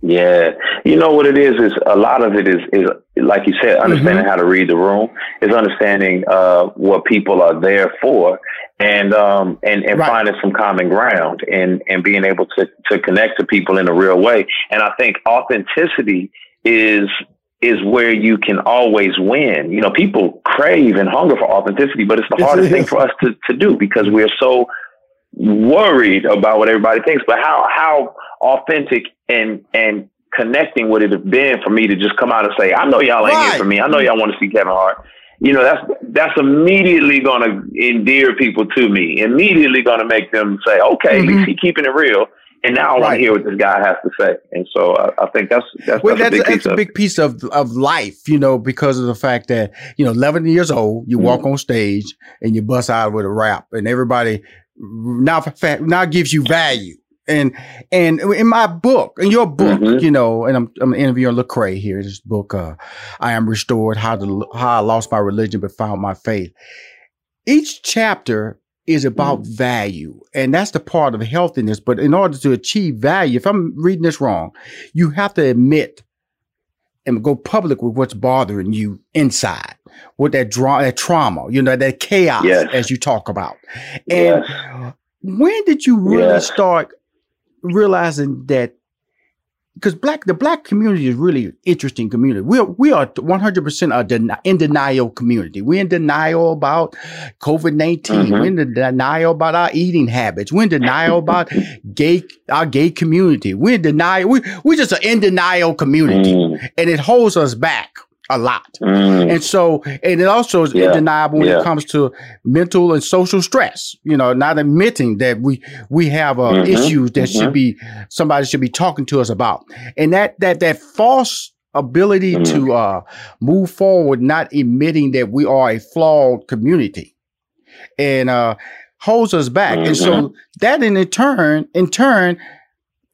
Yeah, 0.02 0.52
you 0.84 0.96
know 0.96 1.12
what 1.12 1.28
it 1.28 1.38
is 1.38 1.54
is 1.62 1.74
a 1.86 1.96
lot 1.96 2.24
of 2.24 2.34
it 2.34 2.48
is 2.48 2.58
is 2.74 2.90
like 3.18 3.46
you 3.46 3.54
said, 3.62 3.78
understanding 3.78 4.24
mm-hmm. 4.24 4.30
how 4.30 4.36
to 4.36 4.46
read 4.46 4.68
the 4.68 4.76
room 4.76 5.12
is 5.44 5.54
understanding 5.54 6.24
uh, 6.28 6.66
what 6.70 7.06
people 7.06 7.42
are 7.42 7.60
there 7.60 7.94
for, 8.02 8.40
and 8.80 9.14
um, 9.14 9.60
and 9.62 9.84
and 9.84 10.00
right. 10.00 10.10
finding 10.10 10.34
some 10.42 10.54
common 10.54 10.90
ground 10.90 11.42
and 11.52 11.84
and 11.88 12.04
being 12.04 12.24
able 12.26 12.48
to 12.48 12.68
to 12.90 13.00
connect 13.00 13.40
to 13.40 13.46
people 13.46 13.78
in 13.78 13.88
a 13.88 13.94
real 13.94 14.20
way. 14.20 14.48
And 14.72 14.82
I 14.82 14.92
think 15.00 15.18
authenticity 15.28 16.32
is 16.66 17.08
is 17.62 17.78
where 17.84 18.12
you 18.12 18.40
can 18.40 18.58
always 18.58 19.12
win. 19.20 19.72
You 19.72 19.82
know, 19.82 19.92
people 19.92 20.42
crave 20.44 20.96
and 20.96 21.08
hunger 21.08 21.36
for 21.36 21.50
authenticity, 21.50 22.06
but 22.06 22.18
it's 22.18 22.28
the 22.36 22.44
hardest 22.44 22.72
thing 22.72 22.86
for 22.86 22.98
us 22.98 23.12
to 23.24 23.36
to 23.50 23.56
do 23.56 23.78
because 23.78 24.08
we're 24.10 24.34
so 24.40 24.66
worried 25.34 26.26
about 26.26 26.60
what 26.60 26.70
everybody 26.70 27.02
thinks. 27.02 27.24
But 27.26 27.38
how 27.40 27.68
how 27.74 28.16
authentic 28.42 29.04
and 29.30 29.64
and 29.74 30.10
connecting 30.34 30.90
would 30.90 31.04
it 31.04 31.12
have 31.12 31.30
been 31.30 31.62
for 31.64 31.70
me 31.70 31.88
to 31.88 31.96
just 31.96 32.16
come 32.18 32.32
out 32.32 32.46
and 32.46 32.54
say, 32.58 32.74
I 32.74 32.88
know 32.88 33.02
y'all 33.02 33.26
ain't 33.28 33.36
right. 33.36 33.50
here 33.52 33.60
for 33.60 33.66
me. 33.66 33.80
I 33.80 33.88
know 33.88 34.00
y'all 34.00 34.18
want 34.18 34.32
to 34.32 34.38
see 34.40 34.50
Kevin 34.50 34.72
Hart. 34.72 35.06
You 35.40 35.54
know, 35.54 35.64
that's 35.64 35.82
that's 36.10 36.40
immediately 36.40 37.20
gonna 37.20 37.64
endear 37.76 38.36
people 38.36 38.66
to 38.68 38.90
me. 38.90 39.22
Immediately 39.22 39.82
gonna 39.82 40.06
make 40.06 40.32
them 40.32 40.60
say, 40.66 40.80
Okay, 40.80 41.20
mm-hmm. 41.20 41.30
at 41.30 41.36
least 41.36 41.50
mm-hmm. 41.50 41.66
keeping 41.66 41.86
it 41.86 41.94
real. 41.94 42.28
And 42.64 42.76
now 42.76 42.90
I 42.90 42.92
right. 42.92 43.02
want 43.02 43.14
to 43.16 43.20
hear 43.20 43.32
what 43.32 43.44
this 43.44 43.56
guy 43.56 43.80
has 43.80 43.96
to 44.04 44.12
say. 44.20 44.36
And 44.52 44.68
so 44.72 44.94
uh, 44.94 45.12
I 45.18 45.26
think 45.32 45.50
that's 45.50 45.66
that's, 45.88 46.04
well, 46.04 46.16
that's, 46.16 46.30
that's, 46.30 46.36
a, 46.36 46.38
big, 46.38 46.46
that's 46.46 46.64
piece, 46.64 46.72
a 46.72 46.76
big 46.76 46.94
piece 46.94 47.18
of 47.18 47.44
of 47.46 47.72
life, 47.72 48.28
you 48.28 48.38
know, 48.38 48.60
because 48.60 49.00
of 49.00 49.08
the 49.08 49.16
fact 49.16 49.48
that 49.48 49.72
you 49.98 50.06
know, 50.06 50.12
11 50.12 50.46
years 50.46 50.70
old, 50.70 51.06
you 51.08 51.18
mm-hmm. 51.18 51.26
walk 51.26 51.44
on 51.44 51.58
stage 51.58 52.16
and 52.44 52.56
you 52.56 52.62
bust 52.62 52.92
out 52.92 53.14
with 53.14 53.26
a 53.26 53.30
rap, 53.30 53.66
and 53.72 53.88
everybody 53.88 54.44
now 54.78 55.44
now 55.82 56.06
gives 56.06 56.34
you 56.34 56.44
value 56.44 56.96
and 57.28 57.56
and 57.92 58.20
in 58.20 58.48
my 58.48 58.68
book, 58.68 59.18
in 59.20 59.32
your 59.32 59.48
book, 59.48 59.80
mm-hmm. 59.80 60.04
you 60.04 60.12
know, 60.12 60.46
and 60.46 60.58
I'm 60.58 60.72
I'm 60.82 60.94
interviewing 60.94 61.36
Lecrae 61.36 61.80
here. 61.80 62.02
This 62.02 62.20
book, 62.20 62.54
uh, 62.54 62.76
I 63.20 63.34
am 63.34 63.50
restored. 63.50 63.98
How 63.98 64.16
to 64.16 64.46
how 64.54 64.78
I 64.78 64.80
lost 64.80 65.12
my 65.12 65.20
religion 65.20 65.62
but 65.62 65.72
found 65.72 66.02
my 66.02 66.14
faith. 66.14 66.52
Each 67.46 67.82
chapter 67.82 68.60
is 68.88 69.06
about 69.06 69.44
mm. 69.44 69.58
value, 69.58 70.20
and 70.34 70.54
that's 70.54 70.72
the 70.72 70.80
part 70.80 71.16
of 71.16 71.22
healthiness. 71.22 71.80
But 71.80 72.00
in 72.00 72.14
order 72.14 72.38
to 72.40 72.52
achieve 72.52 72.96
value, 72.96 73.38
if 73.38 73.46
I'm 73.46 73.74
reading 73.78 74.04
this 74.04 74.22
wrong, 74.22 74.52
you 74.94 75.12
have 75.12 75.34
to 75.36 75.44
admit 75.44 76.04
and 77.06 77.24
go 77.24 77.36
public 77.36 77.82
with 77.82 77.96
what's 77.96 78.14
bothering 78.14 78.74
you 78.74 79.00
inside, 79.14 79.76
with 80.18 80.32
that 80.34 80.52
draw, 80.52 80.82
that 80.82 80.98
trauma, 80.98 81.50
you 81.50 81.62
know, 81.62 81.76
that 81.76 82.00
chaos 82.00 82.44
yes. 82.44 82.70
as 82.74 82.90
you 82.90 82.98
talk 82.98 83.30
about. 83.30 83.58
And 84.10 84.44
yes. 84.48 84.94
when 85.22 85.66
did 85.66 85.86
you 85.86 85.98
really 85.98 86.24
yes. 86.24 86.48
start 86.48 86.92
realizing 87.62 88.46
that 88.48 88.76
because 89.76 89.96
black 89.96 90.26
the 90.26 90.34
black 90.34 90.64
community 90.64 91.08
is 91.08 91.16
really 91.16 91.54
interesting 91.64 92.10
community. 92.10 92.42
We 92.42 92.60
are 92.60 92.66
we 92.66 92.92
are 92.92 93.08
one 93.18 93.40
hundred 93.40 93.64
percent 93.64 93.92
a 93.96 94.04
den- 94.04 94.36
in 94.44 94.58
denial 94.58 95.10
community. 95.10 95.62
We're 95.62 95.82
in 95.82 95.88
denial 95.88 96.52
about 96.52 96.96
COVID 97.40 97.74
19 97.74 98.16
mm-hmm. 98.16 98.32
We're 98.32 98.46
in 98.46 98.74
denial 98.74 99.32
about 99.32 99.56
our 99.56 99.70
eating 99.74 100.08
habits. 100.08 100.52
We're 100.52 100.64
in 100.64 100.70
denial 100.70 101.18
about 101.18 101.52
gay 101.96 102.24
our 102.50 102.66
gay 102.66 102.92
community. 102.92 103.54
We're 103.54 103.76
in 103.76 103.82
denial. 103.82 104.30
We 104.30 104.42
we're 104.64 104.78
just 104.78 104.92
an 104.92 105.00
in 105.02 105.20
denial 105.20 105.74
community, 105.74 106.34
mm. 106.34 106.70
and 106.78 106.90
it 106.90 107.00
holds 107.00 107.36
us 107.38 107.56
back 107.56 107.98
a 108.32 108.38
lot. 108.38 108.78
Mm. 108.82 109.32
And 109.32 109.44
so, 109.44 109.84
and 109.84 110.22
it 110.22 110.28
also 110.28 110.64
is 110.64 110.74
yeah. 110.74 110.88
undeniable 110.88 111.40
when 111.40 111.48
yeah. 111.48 111.60
it 111.60 111.64
comes 111.64 111.86
to 111.86 112.12
mental 112.44 112.94
and 112.94 113.04
social 113.04 113.42
stress. 113.42 113.96
You 114.04 114.18
know, 114.18 114.34
not 114.34 114.58
admitting 114.58 115.18
that 115.18 115.42
we 115.42 115.64
we 115.90 116.10
have 116.10 116.40
uh, 116.40 116.52
mm-hmm. 116.52 116.72
issues 116.72 117.12
that 117.12 117.30
mm-hmm. 117.30 117.40
should 117.40 117.54
be 117.54 117.78
somebody 118.10 118.46
should 118.46 118.62
be 118.62 118.70
talking 118.70 119.06
to 119.08 119.20
us 119.22 119.30
about, 119.30 119.66
and 119.98 120.14
that 120.14 120.40
that 120.40 120.60
that 120.62 120.80
false 120.80 121.52
ability 121.74 122.34
mm-hmm. 122.34 122.66
to 122.66 122.74
uh, 122.74 123.02
move 123.40 123.70
forward, 123.70 124.22
not 124.22 124.52
admitting 124.54 125.12
that 125.12 125.32
we 125.32 125.46
are 125.46 125.72
a 125.72 125.80
flawed 125.80 126.48
community, 126.48 127.16
and 127.98 128.30
uh, 128.30 128.56
holds 128.98 129.34
us 129.34 129.50
back. 129.50 129.78
And 129.78 129.98
so 129.98 130.12
mm-hmm. 130.12 130.36
that 130.60 130.84
in 130.84 131.06
turn, 131.08 131.68
in 131.74 131.90
turn, 131.90 132.40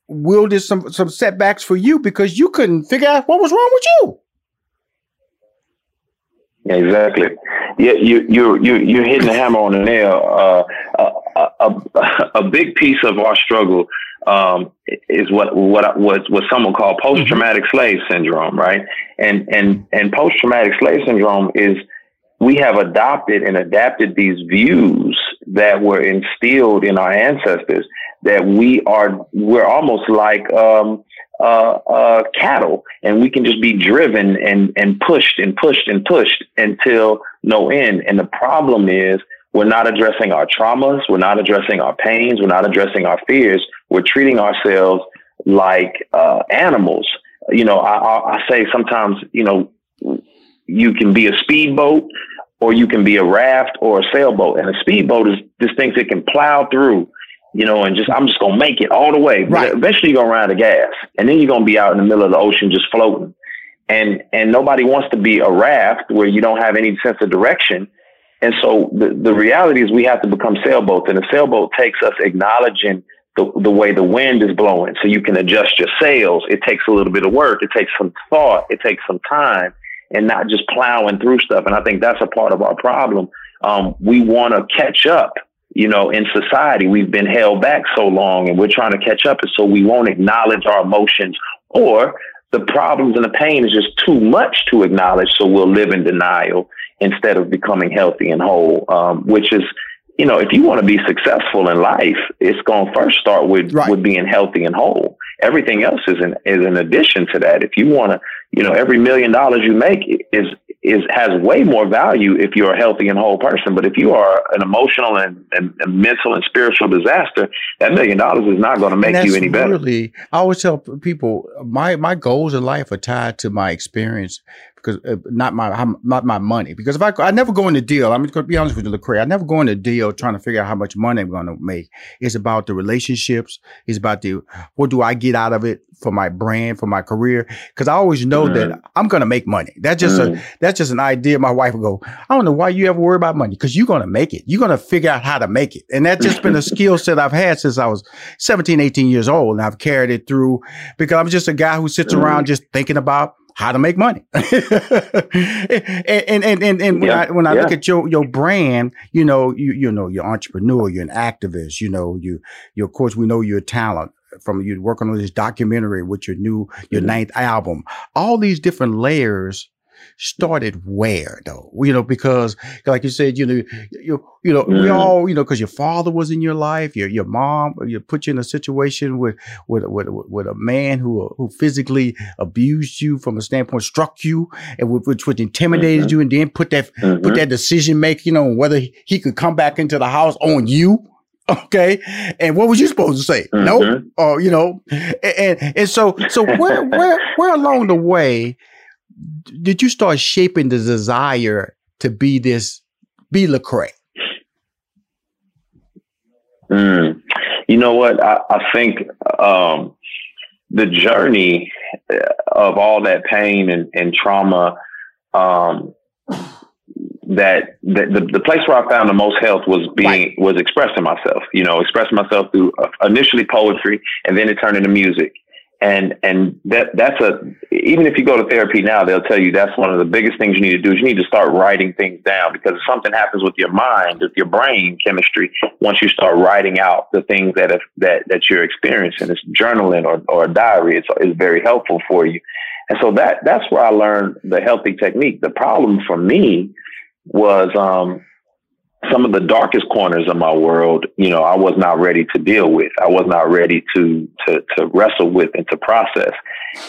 wielded 0.08 0.62
some 0.62 0.92
some 0.92 1.10
setbacks 1.10 1.64
for 1.64 1.76
you 1.76 2.00
because 2.00 2.38
you 2.38 2.50
couldn't 2.50 2.86
figure 2.86 3.08
out 3.08 3.28
what 3.28 3.42
was 3.42 3.52
wrong 3.52 3.70
with 3.74 3.84
you. 3.86 4.20
Exactly. 6.70 7.28
Yeah, 7.78 7.94
you 7.94 8.26
you 8.28 8.62
you 8.62 8.76
you're 8.78 9.06
hitting 9.06 9.28
the 9.28 9.34
hammer 9.34 9.60
on 9.60 9.72
the 9.74 9.80
nail. 9.80 10.22
Uh, 10.30 10.64
a, 11.00 11.76
a, 11.96 12.32
a 12.36 12.50
big 12.50 12.76
piece 12.76 12.98
of 13.04 13.20
our 13.20 13.36
struggle 13.36 13.86
um, 14.26 14.72
is 15.08 15.32
what 15.32 15.56
what 15.56 16.00
what 16.00 16.30
what 16.30 16.44
someone 16.52 16.74
called 16.74 17.00
post 17.02 17.28
traumatic 17.28 17.64
mm-hmm. 17.64 17.78
slave 17.78 17.98
syndrome, 18.10 18.58
right? 18.58 18.82
And 19.18 19.48
and 19.50 19.88
and 19.94 20.12
post 20.12 20.38
traumatic 20.40 20.74
slave 20.80 21.02
syndrome 21.06 21.52
is 21.56 21.78
we 22.40 22.56
have 22.58 22.76
adopted 22.76 23.44
and 23.44 23.58
adapted 23.58 24.16
these 24.16 24.38
views 24.48 25.18
that 25.48 25.82
were 25.82 26.02
instilled 26.02 26.84
in 26.84 26.98
our 26.98 27.12
ancestors 27.12 27.86
that 28.24 28.46
we 28.46 28.82
are 28.84 29.26
we're 29.32 29.66
almost 29.66 30.10
like 30.10 30.52
um, 30.54 31.04
uh, 31.39 31.79
uh, 31.88 32.24
cattle, 32.39 32.84
and 33.03 33.22
we 33.22 33.29
can 33.29 33.46
just 33.46 33.62
be 33.62 33.74
driven 33.74 34.38
and 34.38 34.74
and 34.75 35.00
pushed 35.00 35.39
and 35.39 35.56
pushed 35.56 35.88
and 35.88 36.03
pushed 36.06 36.44
until 36.58 37.20
no 37.44 37.70
end. 37.70 38.03
And 38.08 38.17
the 38.17 38.25
problem 38.25 38.89
is 38.89 39.20
we're 39.53 39.65
not 39.65 39.88
addressing 39.88 40.32
our 40.32 40.48
traumas, 40.48 41.01
we're 41.10 41.17
not 41.17 41.39
addressing 41.39 41.79
our 41.79 41.96
pains, 41.96 42.39
we're 42.39 42.48
not 42.48 42.65
addressing 42.65 43.06
our 43.06 43.20
fears. 43.27 43.65
We're 43.89 44.03
treating 44.06 44.39
ourselves 44.39 45.03
like 45.46 46.08
uh, 46.13 46.44
animals. 46.50 47.08
You 47.50 47.65
know, 47.65 47.79
I, 47.79 47.96
I, 47.96 48.34
I 48.36 48.39
say 48.50 48.65
sometimes, 48.72 49.17
you 49.32 49.44
know, 49.44 49.72
you 50.65 50.94
can 50.94 51.13
be 51.13 51.27
a 51.27 51.38
speedboat 51.38 52.03
or 52.60 52.74
you 52.74 52.88
can 52.88 53.03
be 53.03 53.17
a 53.17 53.24
raft 53.24 53.77
or 53.82 54.00
a 54.00 54.03
sailboat. 54.13 54.60
And 54.60 54.70
a 54.70 54.79
speedboat 54.82 55.29
is 55.29 55.36
this 55.60 55.72
thing 55.77 55.94
that 55.96 56.10
can 56.10 56.24
plow 56.24 56.67
through 56.70 57.10
you 57.58 57.66
know, 57.66 57.86
and 57.86 57.96
just 57.96 58.08
I'm 58.08 58.28
just 58.28 58.40
gonna 58.40 58.56
make 58.56 58.82
it 58.82 58.92
all 58.92 59.12
the 59.12 59.20
way. 59.20 59.44
Right. 59.44 59.72
But 59.72 59.80
eventually 59.80 60.12
you're 60.12 60.22
gonna 60.22 60.30
run 60.30 60.44
out 60.44 60.52
of 60.52 60.60
gas. 60.60 60.92
And 61.18 61.28
then 61.28 61.40
you're 61.40 61.48
gonna 61.48 61.66
be 61.66 61.80
out 61.80 61.92
in 61.92 61.98
the 61.98 62.04
middle 62.04 62.24
of 62.24 62.30
the 62.30 62.38
ocean 62.38 62.70
just 62.70 62.86
floating. 62.92 63.34
And 63.90 64.22
and 64.32 64.52
nobody 64.52 64.84
wants 64.84 65.10
to 65.10 65.18
be 65.18 65.40
a 65.40 65.50
raft 65.50 66.12
where 66.12 66.28
you 66.28 66.40
don't 66.40 66.60
have 66.62 66.76
any 66.76 67.00
sense 67.02 67.18
of 67.20 67.32
direction. 67.32 67.88
And 68.44 68.54
so 68.62 68.92
the, 68.94 69.20
the 69.20 69.34
reality 69.34 69.84
is 69.84 69.90
we 69.90 70.04
have 70.04 70.22
to 70.22 70.28
become 70.28 70.56
sailboats. 70.64 71.10
And 71.10 71.18
a 71.18 71.28
sailboat 71.32 71.72
takes 71.76 71.98
us 72.04 72.14
acknowledging 72.20 73.02
the, 73.38 73.52
the 73.56 73.72
way 73.72 73.92
the 73.92 74.04
wind 74.04 74.44
is 74.44 74.56
blowing. 74.56 74.94
So 75.02 75.08
you 75.08 75.24
can 75.24 75.36
adjust 75.36 75.80
your 75.80 75.90
sails. 76.00 76.44
It 76.50 76.60
takes 76.62 76.84
a 76.88 76.92
little 76.92 77.12
bit 77.12 77.26
of 77.26 77.34
work. 77.34 77.64
It 77.64 77.72
takes 77.76 77.92
some 77.98 78.14
thought. 78.30 78.66
It 78.70 78.82
takes 78.82 79.02
some 79.08 79.20
time 79.28 79.74
and 80.12 80.28
not 80.28 80.48
just 80.48 80.62
plowing 80.68 81.18
through 81.18 81.40
stuff. 81.40 81.66
And 81.66 81.74
I 81.74 81.82
think 81.82 82.02
that's 82.02 82.22
a 82.22 82.28
part 82.28 82.54
of 82.54 82.62
our 82.62 82.76
problem. 82.76 83.30
Um, 83.64 83.96
we 84.00 84.22
want 84.22 84.54
to 84.54 84.68
catch 84.78 85.08
up 85.08 85.34
you 85.74 85.88
know, 85.88 86.10
in 86.10 86.26
society, 86.34 86.88
we've 86.88 87.12
been 87.12 87.26
held 87.26 87.62
back 87.62 87.84
so 87.96 88.08
long 88.08 88.50
and 88.50 88.58
we're 88.58 88.68
trying 88.68 88.92
to 88.92 88.98
catch 88.98 89.26
up. 89.26 89.40
And 89.42 89.52
so 89.56 89.66
we 89.66 89.84
won't 89.84 90.10
acknowledge 90.10 90.66
our 90.66 90.82
emotions 90.82 91.38
or 91.70 92.20
the 92.52 92.62
problems 92.62 93.16
and 93.16 93.26
the 93.26 93.30
pain 93.30 93.66
is 93.66 93.72
just 93.72 93.98
too 94.06 94.20
much 94.20 94.66
to 94.72 94.84
acknowledge. 94.84 95.30
So 95.38 95.46
we'll 95.46 95.72
live 95.72 95.90
in 95.90 96.04
denial 96.04 96.70
instead 97.00 97.38
of 97.38 97.50
becoming 97.50 97.92
healthy 97.92 98.32
and 98.32 98.42
whole, 98.42 98.86
um, 98.90 99.28
which 99.28 99.54
is, 99.54 99.64
you 100.18 100.26
know, 100.26 100.40
if 100.40 100.52
you 100.52 100.64
want 100.64 100.80
to 100.80 100.86
be 100.86 100.98
successful 101.06 101.70
in 101.70 101.80
life, 101.80 102.18
it's 102.40 102.62
going 102.62 102.88
to 102.88 102.94
first 102.94 103.20
start 103.20 103.48
with, 103.48 103.72
right. 103.74 103.92
with 103.92 104.02
being 104.02 104.26
healthy 104.26 104.64
and 104.64 104.76
whole. 104.76 105.18
Everything 105.42 105.84
else 105.84 106.02
is 106.08 106.18
an, 106.20 106.36
is 106.46 106.66
an 106.66 106.78
addition 106.78 107.28
to 107.34 107.40
that. 107.40 107.64
If 107.64 107.72
you 107.78 107.88
want 107.90 108.14
to, 108.14 108.22
you 108.51 108.63
know, 108.63 108.72
every 108.72 108.98
million 108.98 109.32
dollars 109.32 109.62
you 109.63 109.74
make 109.74 110.00
is 110.32 110.48
is 110.84 111.01
has 111.10 111.30
way 111.42 111.63
more 111.63 111.88
value 111.88 112.36
if 112.36 112.56
you're 112.56 112.74
a 112.74 112.77
healthy 112.77 113.10
and 113.10 113.20
whole 113.20 113.38
person. 113.38 113.75
But 113.75 113.86
if 113.86 113.98
you 113.98 114.13
are 114.13 114.42
an 114.54 114.62
emotional 114.62 115.18
and, 115.18 115.46
and, 115.51 115.74
and 115.80 115.98
mental 115.98 116.34
and 116.34 116.44
spiritual 116.46 116.88
disaster, 116.88 117.50
that 117.80 117.94
million 117.94 118.18
dollars 118.18 118.46
is 118.54 118.60
not 118.60 118.80
going 118.80 118.92
to 118.92 118.98
make 118.98 119.25
you 119.25 119.36
any 119.36 119.50
better. 119.50 119.72
Really, 119.72 120.13
I 120.32 120.38
always 120.38 120.62
tell 120.62 120.77
people 120.77 121.50
my 121.66 121.96
my 121.98 122.16
goals 122.16 122.54
in 122.54 122.63
life 122.63 122.92
are 122.92 122.98
tied 122.98 123.38
to 123.39 123.50
my 123.50 123.72
experience 123.72 124.42
because 124.88 125.03
uh, 125.06 125.17
not 125.25 125.53
my 125.53 125.86
not 126.03 126.25
my 126.25 126.38
money. 126.38 126.74
Because 126.74 126.96
if 126.96 127.01
I 127.01 127.12
I 127.20 127.32
never 127.32 127.51
go 127.51 127.67
in 127.67 127.74
the 127.74 127.82
deal, 127.82 128.13
I'm 128.13 128.22
going 128.24 128.32
to 128.32 128.44
be 128.44 128.58
honest 128.58 128.75
with 128.75 128.86
you, 128.86 128.91
Lecrae. 128.91 129.22
I 129.22 129.25
never 129.25 129.44
go 129.44 129.60
in 129.60 129.67
the 129.67 129.75
deal 129.75 130.13
trying 130.13 130.34
to 130.34 130.39
figure 130.39 130.62
out 130.62 130.67
how 130.67 130.75
much 130.75 130.96
money 130.96 131.22
I'm 131.22 131.29
going 131.29 131.48
to 131.48 131.56
make. 131.60 131.89
It's 132.22 132.36
about 132.36 132.67
the 132.67 132.74
relationships. 132.74 133.60
It's 133.86 133.98
about 133.98 134.22
the 134.22 134.41
what 134.75 134.89
do 134.89 135.01
I 135.01 135.13
get 135.13 135.36
out 135.36 135.53
of 135.53 135.65
it 135.65 135.82
for 136.00 136.12
my 136.12 136.29
brand, 136.29 136.79
for 136.79 136.88
my 136.88 137.01
career. 137.01 137.48
Because 137.70 137.88
I 137.88 137.94
always 137.94 138.25
know 138.25 138.48
that 138.48 138.79
I'm 138.96 139.08
going 139.08 139.22
to 139.22 139.25
make 139.25 139.46
money. 139.46 139.74
That's 139.82 140.00
just 140.00 140.20
a 140.20 140.41
that's 140.62 140.77
just 140.77 140.91
an 140.91 141.00
idea. 141.00 141.38
My 141.39 141.51
wife 141.51 141.74
will 141.74 141.82
go. 141.82 142.01
I 142.29 142.36
don't 142.36 142.46
know 142.46 142.51
why 142.51 142.70
you 142.70 142.88
ever 142.88 143.00
worry 143.00 143.17
about 143.17 143.36
money 143.36 143.56
because 143.56 143.75
you're 143.75 143.88
going 143.88 144.01
to 144.01 144.08
make 144.08 144.34
it. 144.34 144.44
You're 144.46 144.60
going 144.60 144.72
to 144.72 144.77
figure 144.77 145.10
out 145.10 145.24
how 145.24 145.38
to 145.39 145.48
make 145.48 145.75
it, 145.75 145.84
and 145.91 146.06
that's 146.06 146.25
just 146.25 146.41
been 146.41 146.56
a 146.56 146.62
skill 146.62 146.98
set 147.08 147.20
I've 147.20 147.32
had 147.32 147.60
since 147.60 147.77
I 147.77 147.88
was 147.88 148.08
17, 148.39 148.79
18 148.79 149.08
years 149.08 149.27
old, 149.27 149.58
and 149.58 149.62
I've 149.62 149.79
carried 149.79 150.12
it 150.12 150.27
through 150.27 150.62
because 150.98 151.17
I'm 151.17 151.29
just 151.29 151.48
a 151.48 151.53
guy 151.53 151.77
who 151.77 151.89
sits 151.89 152.13
around 152.13 152.46
just 152.46 152.63
thinking 152.72 152.98
about 152.98 153.36
how 153.58 153.72
to 153.72 153.80
make 153.80 153.98
money. 153.98 154.24
and, 154.34 154.46
and, 156.46 156.64
and, 156.64 156.80
and, 156.80 157.02
when 157.02 157.10
yeah, 157.10 157.26
I, 157.28 157.32
when 157.32 157.48
I 157.48 157.56
yeah. 157.56 157.62
look 157.64 157.72
at 157.72 157.88
your, 157.88 158.08
your 158.08 158.24
brand, 158.24 158.94
you 159.14 159.26
know, 159.26 159.52
you, 159.56 159.74
you 159.74 159.92
know, 159.92 160.08
you're 160.08 160.24
entrepreneur, 160.24 160.88
you're 160.90 161.02
an 161.02 161.10
activist, 161.10 161.82
you 161.82 161.90
know, 161.90 162.20
you, 162.22 162.40
you, 162.76 162.86
of 162.86 162.94
course, 162.94 163.16
we 163.16 163.26
know 163.26 163.42
you're 163.42 163.58
a 163.58 163.62
talent 163.62 164.12
from 164.42 164.62
you 164.62 164.80
working 164.80 165.10
on 165.10 165.18
this 165.18 165.32
documentary 165.32 166.04
with 166.04 166.28
your 166.28 166.38
new, 166.38 166.68
your 166.92 167.02
mm-hmm. 167.02 167.08
ninth 167.08 167.32
album, 167.34 167.84
all 168.16 168.38
these 168.38 168.60
different 168.60 168.94
layers 168.94 169.68
started 170.18 170.82
where 170.86 171.42
though? 171.46 171.72
You 171.82 171.94
know, 171.94 172.04
because 172.04 172.56
like 172.86 173.04
you 173.04 173.10
said, 173.10 173.38
you 173.38 173.46
know, 173.46 173.64
you 173.92 174.24
you 174.44 174.54
know, 174.54 174.64
mm. 174.64 174.82
we 174.82 174.90
all, 174.90 175.30
you 175.30 175.36
know, 175.36 175.44
because 175.44 175.60
your 175.60 175.68
father 175.68 176.12
was 176.12 176.32
in 176.32 176.42
your 176.42 176.54
life, 176.54 176.96
your 176.96 177.08
your 177.08 177.26
mom, 177.26 177.76
you 177.86 178.00
put 178.00 178.28
you 178.28 178.32
in 178.32 178.40
a 178.40 178.44
situation 178.44 179.18
with 179.18 179.36
with 179.68 179.86
with, 179.86 180.08
with 180.10 180.48
a 180.48 180.56
man 180.56 181.00
who 181.00 181.34
who 181.38 181.50
physically 181.50 182.16
abused 182.40 183.02
you 183.02 183.18
from 183.18 183.38
a 183.38 183.42
standpoint, 183.42 183.84
struck 183.84 184.24
you, 184.24 184.50
and 184.80 184.90
which 184.90 185.28
which 185.28 185.40
intimidated 185.40 186.08
mm-hmm. 186.08 186.10
you, 186.10 186.22
and 186.22 186.32
then 186.32 186.50
put 186.50 186.72
that 186.72 186.92
mm-hmm. 186.96 187.22
put 187.22 187.36
that 187.36 187.50
decision 187.50 188.00
making 188.00 188.36
on 188.36 188.58
whether 188.58 188.82
he 189.06 189.20
could 189.20 189.36
come 189.36 189.56
back 189.56 189.80
into 189.80 190.00
the 190.00 190.08
house 190.08 190.36
on 190.42 190.68
you. 190.68 191.00
Okay. 191.50 192.02
And 192.42 192.58
what 192.58 192.68
was 192.68 192.78
you 192.78 192.88
supposed 192.88 193.20
to 193.20 193.24
say? 193.24 193.48
Mm-hmm. 193.54 193.64
No. 193.64 194.04
Or, 194.18 194.42
you 194.42 194.52
know, 194.52 194.84
and, 194.92 195.16
and, 195.24 195.74
and 195.78 195.90
so, 195.90 196.14
so 196.28 196.44
where, 196.44 196.84
where, 196.84 197.18
where 197.38 197.56
along 197.56 197.88
the 197.88 197.96
way 197.96 198.58
did 199.62 199.82
you 199.82 199.90
start 199.90 200.20
shaping 200.20 200.70
the 200.70 200.78
desire 200.78 201.76
to 202.00 202.10
be 202.10 202.40
this, 202.40 202.82
be 203.32 203.48
Lecrae? 203.48 203.90
Mm. 206.72 207.22
You 207.68 207.78
know 207.78 207.94
what? 207.94 208.24
I, 208.24 208.40
I 208.50 208.64
think 208.74 209.00
um, 209.40 209.96
the 210.70 210.86
journey 210.86 211.72
of 212.52 212.78
all 212.78 213.02
that 213.04 213.24
pain 213.26 213.70
and, 213.70 213.90
and 213.94 214.14
trauma, 214.14 214.78
um, 215.34 215.94
that 217.30 217.78
the, 217.84 218.28
the 218.32 218.40
place 218.40 218.60
where 218.68 218.78
I 218.78 218.90
found 218.90 219.10
the 219.10 219.14
most 219.14 219.38
health 219.42 219.64
was 219.68 219.88
being 219.96 220.10
right. 220.10 220.36
was 220.38 220.56
expressing 220.58 221.04
myself. 221.04 221.44
You 221.54 221.64
know, 221.64 221.80
expressing 221.80 222.16
myself 222.16 222.52
through 222.52 222.72
uh, 222.82 222.88
initially 223.06 223.46
poetry, 223.46 224.02
and 224.26 224.38
then 224.38 224.50
it 224.50 224.56
turned 224.56 224.78
into 224.78 224.90
music 224.90 225.34
and 225.81 226.15
and 226.24 226.60
that 226.65 226.88
that's 226.96 227.19
a 227.22 227.39
even 227.72 228.07
if 228.07 228.17
you 228.17 228.25
go 228.25 228.41
to 228.41 228.50
therapy 228.50 228.81
now 228.81 229.03
they'll 229.03 229.22
tell 229.22 229.39
you 229.39 229.51
that's 229.51 229.77
one 229.77 229.91
of 229.91 230.00
the 230.00 230.05
biggest 230.05 230.38
things 230.39 230.55
you 230.55 230.62
need 230.62 230.72
to 230.72 230.81
do 230.81 230.91
is 230.91 230.98
you 230.98 231.03
need 231.03 231.17
to 231.17 231.24
start 231.24 231.51
writing 231.51 231.93
things 231.93 232.19
down 232.24 232.51
because 232.51 232.74
if 232.74 232.81
something 232.89 233.13
happens 233.13 233.43
with 233.43 233.53
your 233.57 233.72
mind 233.72 234.19
with 234.19 234.31
your 234.36 234.48
brain 234.48 234.98
chemistry 235.05 235.51
once 235.79 236.01
you 236.01 236.10
start 236.10 236.36
writing 236.36 236.79
out 236.79 237.12
the 237.12 237.22
things 237.24 237.53
that 237.55 237.69
have, 237.69 237.81
that 237.98 238.24
that 238.27 238.50
you're 238.50 238.63
experiencing 238.63 239.29
it's 239.29 239.43
journaling 239.60 240.05
or, 240.05 240.22
or 240.27 240.46
a 240.46 240.53
diary 240.53 240.98
it's, 240.98 241.07
is 241.22 241.36
very 241.38 241.62
helpful 241.62 242.01
for 242.07 242.25
you. 242.25 242.39
And 242.89 242.98
so 243.01 243.12
that 243.13 243.39
that's 243.43 243.69
where 243.69 243.84
I 243.84 243.89
learned 243.89 244.38
the 244.43 244.62
healthy 244.62 244.96
technique. 244.96 245.41
The 245.41 245.50
problem 245.50 246.00
for 246.07 246.17
me 246.17 246.74
was 247.25 247.69
um 247.77 248.25
some 249.12 249.25
of 249.25 249.32
the 249.32 249.39
darkest 249.39 249.86
corners 249.89 250.27
of 250.30 250.38
my 250.38 250.54
world, 250.54 251.06
you 251.18 251.30
know, 251.30 251.44
I 251.44 251.56
was 251.56 251.74
not 251.77 252.00
ready 252.00 252.25
to 252.36 252.42
deal 252.42 252.72
with. 252.72 252.92
I 253.01 253.08
was 253.08 253.25
not 253.27 253.50
ready 253.50 253.84
to 253.96 254.27
to 254.48 254.63
to 254.77 254.88
wrestle 254.88 255.30
with 255.30 255.50
and 255.54 255.68
to 255.70 255.77
process. 255.77 256.34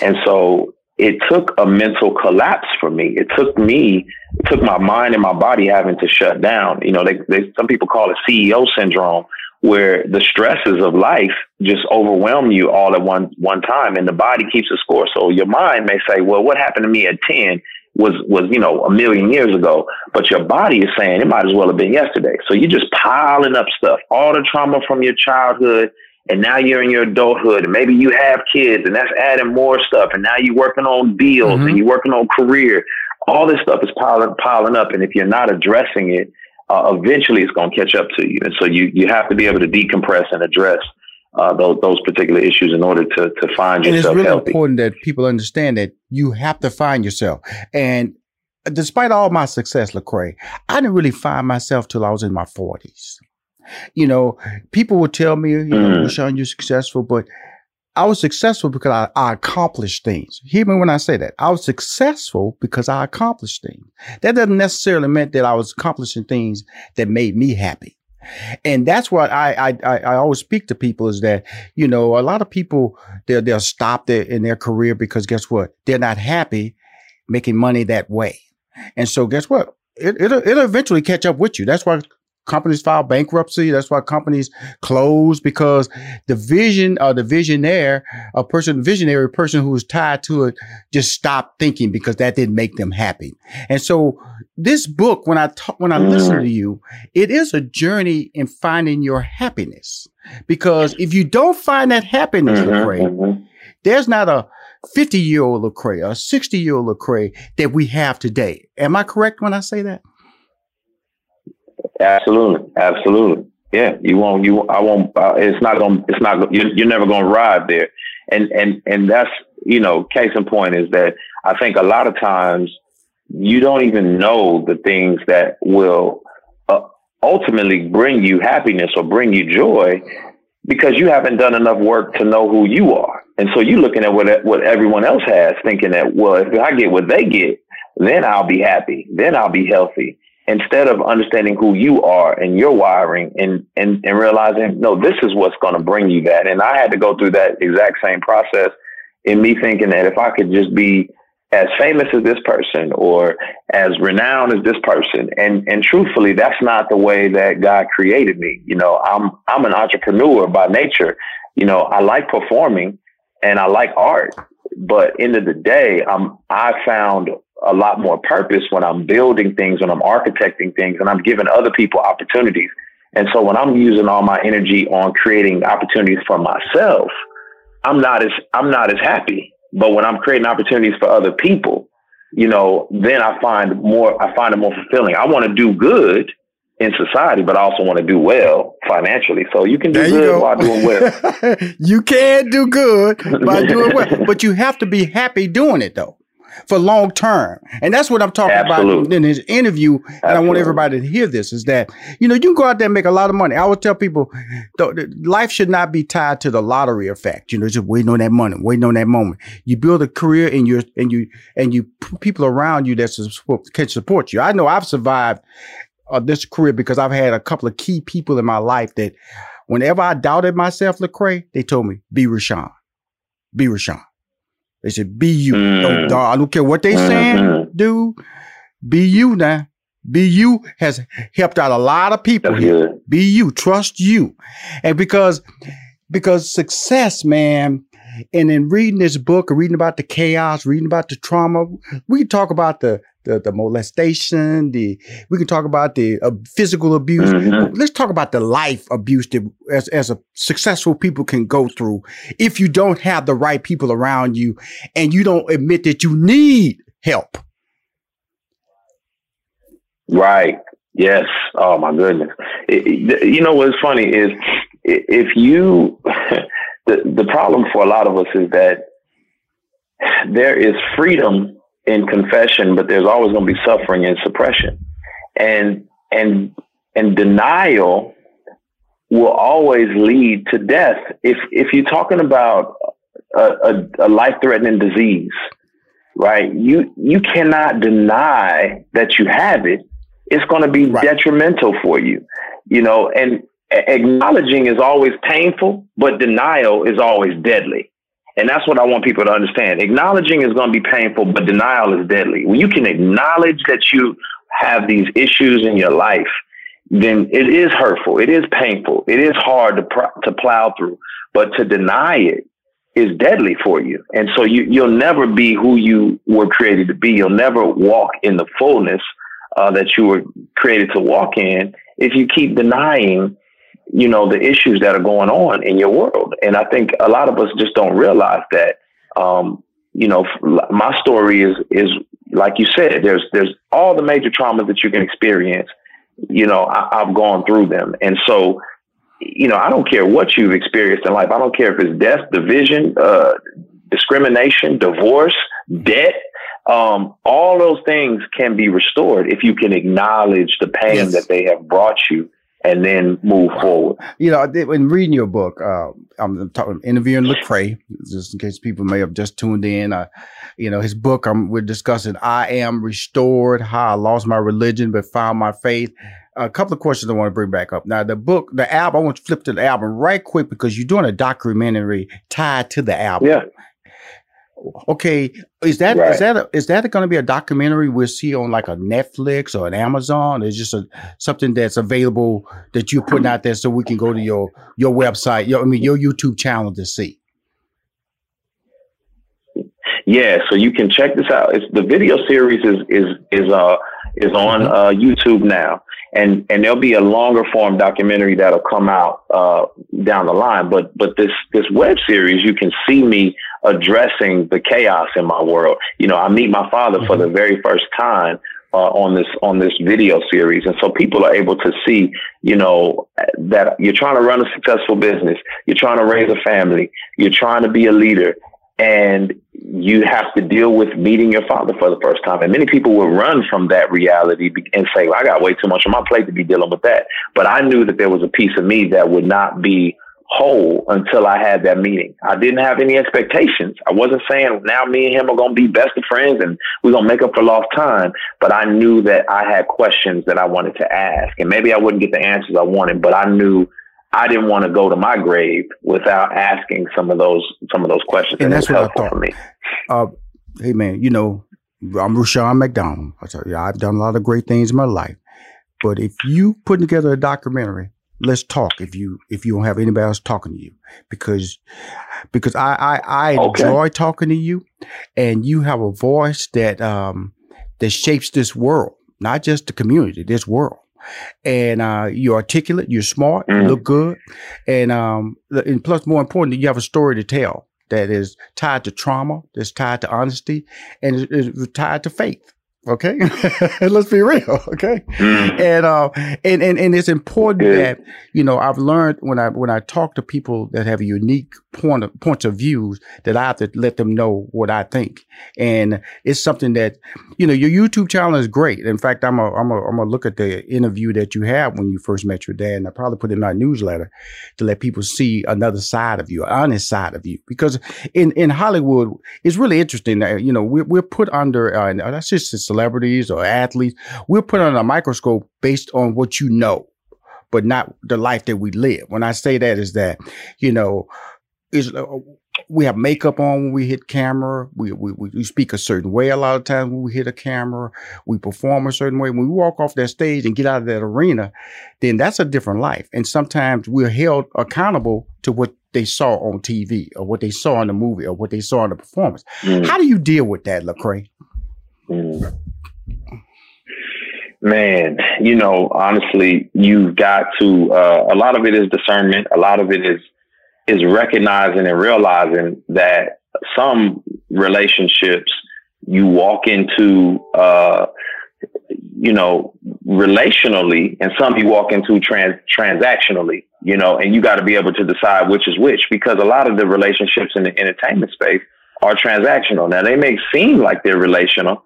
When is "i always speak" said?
69.98-70.68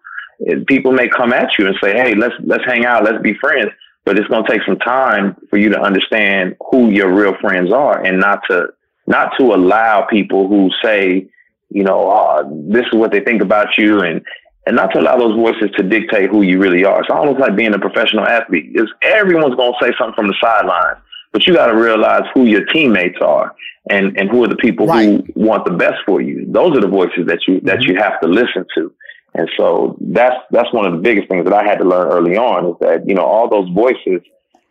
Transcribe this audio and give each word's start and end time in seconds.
people 0.66 0.92
may 0.92 1.08
come 1.08 1.32
at 1.32 1.50
you 1.58 1.66
and 1.66 1.76
say, 1.82 1.92
"Hey, 1.92 2.14
let's 2.14 2.34
let's 2.44 2.64
hang 2.64 2.84
out, 2.84 3.04
let's 3.04 3.22
be 3.22 3.34
friends," 3.34 3.70
but 4.04 4.18
it's 4.18 4.28
going 4.28 4.44
to 4.44 4.50
take 4.50 4.62
some 4.66 4.78
time 4.78 5.36
for 5.50 5.58
you 5.58 5.68
to 5.70 5.80
understand 5.80 6.56
who 6.70 6.90
your 6.90 7.12
real 7.12 7.34
friends 7.40 7.72
are, 7.72 8.00
and 8.00 8.18
not 8.18 8.40
to 8.50 8.68
not 9.06 9.32
to 9.38 9.54
allow 9.54 10.06
people 10.06 10.48
who 10.48 10.70
say, 10.82 11.28
you 11.70 11.84
know, 11.84 12.10
oh, 12.10 12.66
this 12.70 12.84
is 12.86 12.94
what 12.98 13.10
they 13.12 13.20
think 13.20 13.42
about 13.42 13.78
you, 13.78 14.00
and 14.00 14.22
and 14.66 14.76
not 14.76 14.92
to 14.92 15.00
allow 15.00 15.16
those 15.16 15.34
voices 15.36 15.70
to 15.76 15.82
dictate 15.82 16.30
who 16.30 16.42
you 16.42 16.58
really 16.58 16.84
are. 16.84 17.00
It's 17.00 17.10
almost 17.10 17.40
like 17.40 17.56
being 17.56 17.74
a 17.74 17.78
professional 17.78 18.26
athlete. 18.26 18.72
Is 18.74 18.90
everyone's 19.02 19.56
going 19.56 19.72
to 19.72 19.86
say 19.86 19.92
something 19.98 20.14
from 20.14 20.28
the 20.28 20.36
sidelines, 20.40 20.98
but 21.32 21.46
you 21.46 21.54
got 21.54 21.66
to 21.66 21.76
realize 21.76 22.22
who 22.34 22.44
your 22.44 22.64
teammates 22.66 23.18
are 23.20 23.54
and 23.90 24.16
and 24.16 24.30
who 24.30 24.44
are 24.44 24.48
the 24.48 24.56
people 24.56 24.86
right. 24.86 25.08
who 25.08 25.24
want 25.34 25.64
the 25.64 25.72
best 25.72 25.96
for 26.06 26.20
you. 26.20 26.46
Those 26.50 26.76
are 26.76 26.80
the 26.80 26.88
voices 26.88 27.26
that 27.26 27.40
you 27.48 27.60
that 27.62 27.78
mm-hmm. 27.78 27.92
you 27.92 27.96
have 27.98 28.20
to 28.20 28.28
listen 28.28 28.64
to. 28.76 28.92
And 29.34 29.48
so 29.56 29.96
that's 30.00 30.36
that's 30.50 30.72
one 30.72 30.84
of 30.84 30.92
the 30.92 30.98
biggest 30.98 31.28
things 31.28 31.44
that 31.44 31.54
I 31.54 31.64
had 31.64 31.78
to 31.78 31.84
learn 31.84 32.08
early 32.08 32.36
on 32.36 32.66
is 32.66 32.74
that 32.80 33.08
you 33.08 33.14
know 33.14 33.24
all 33.24 33.48
those 33.48 33.68
voices 33.74 34.20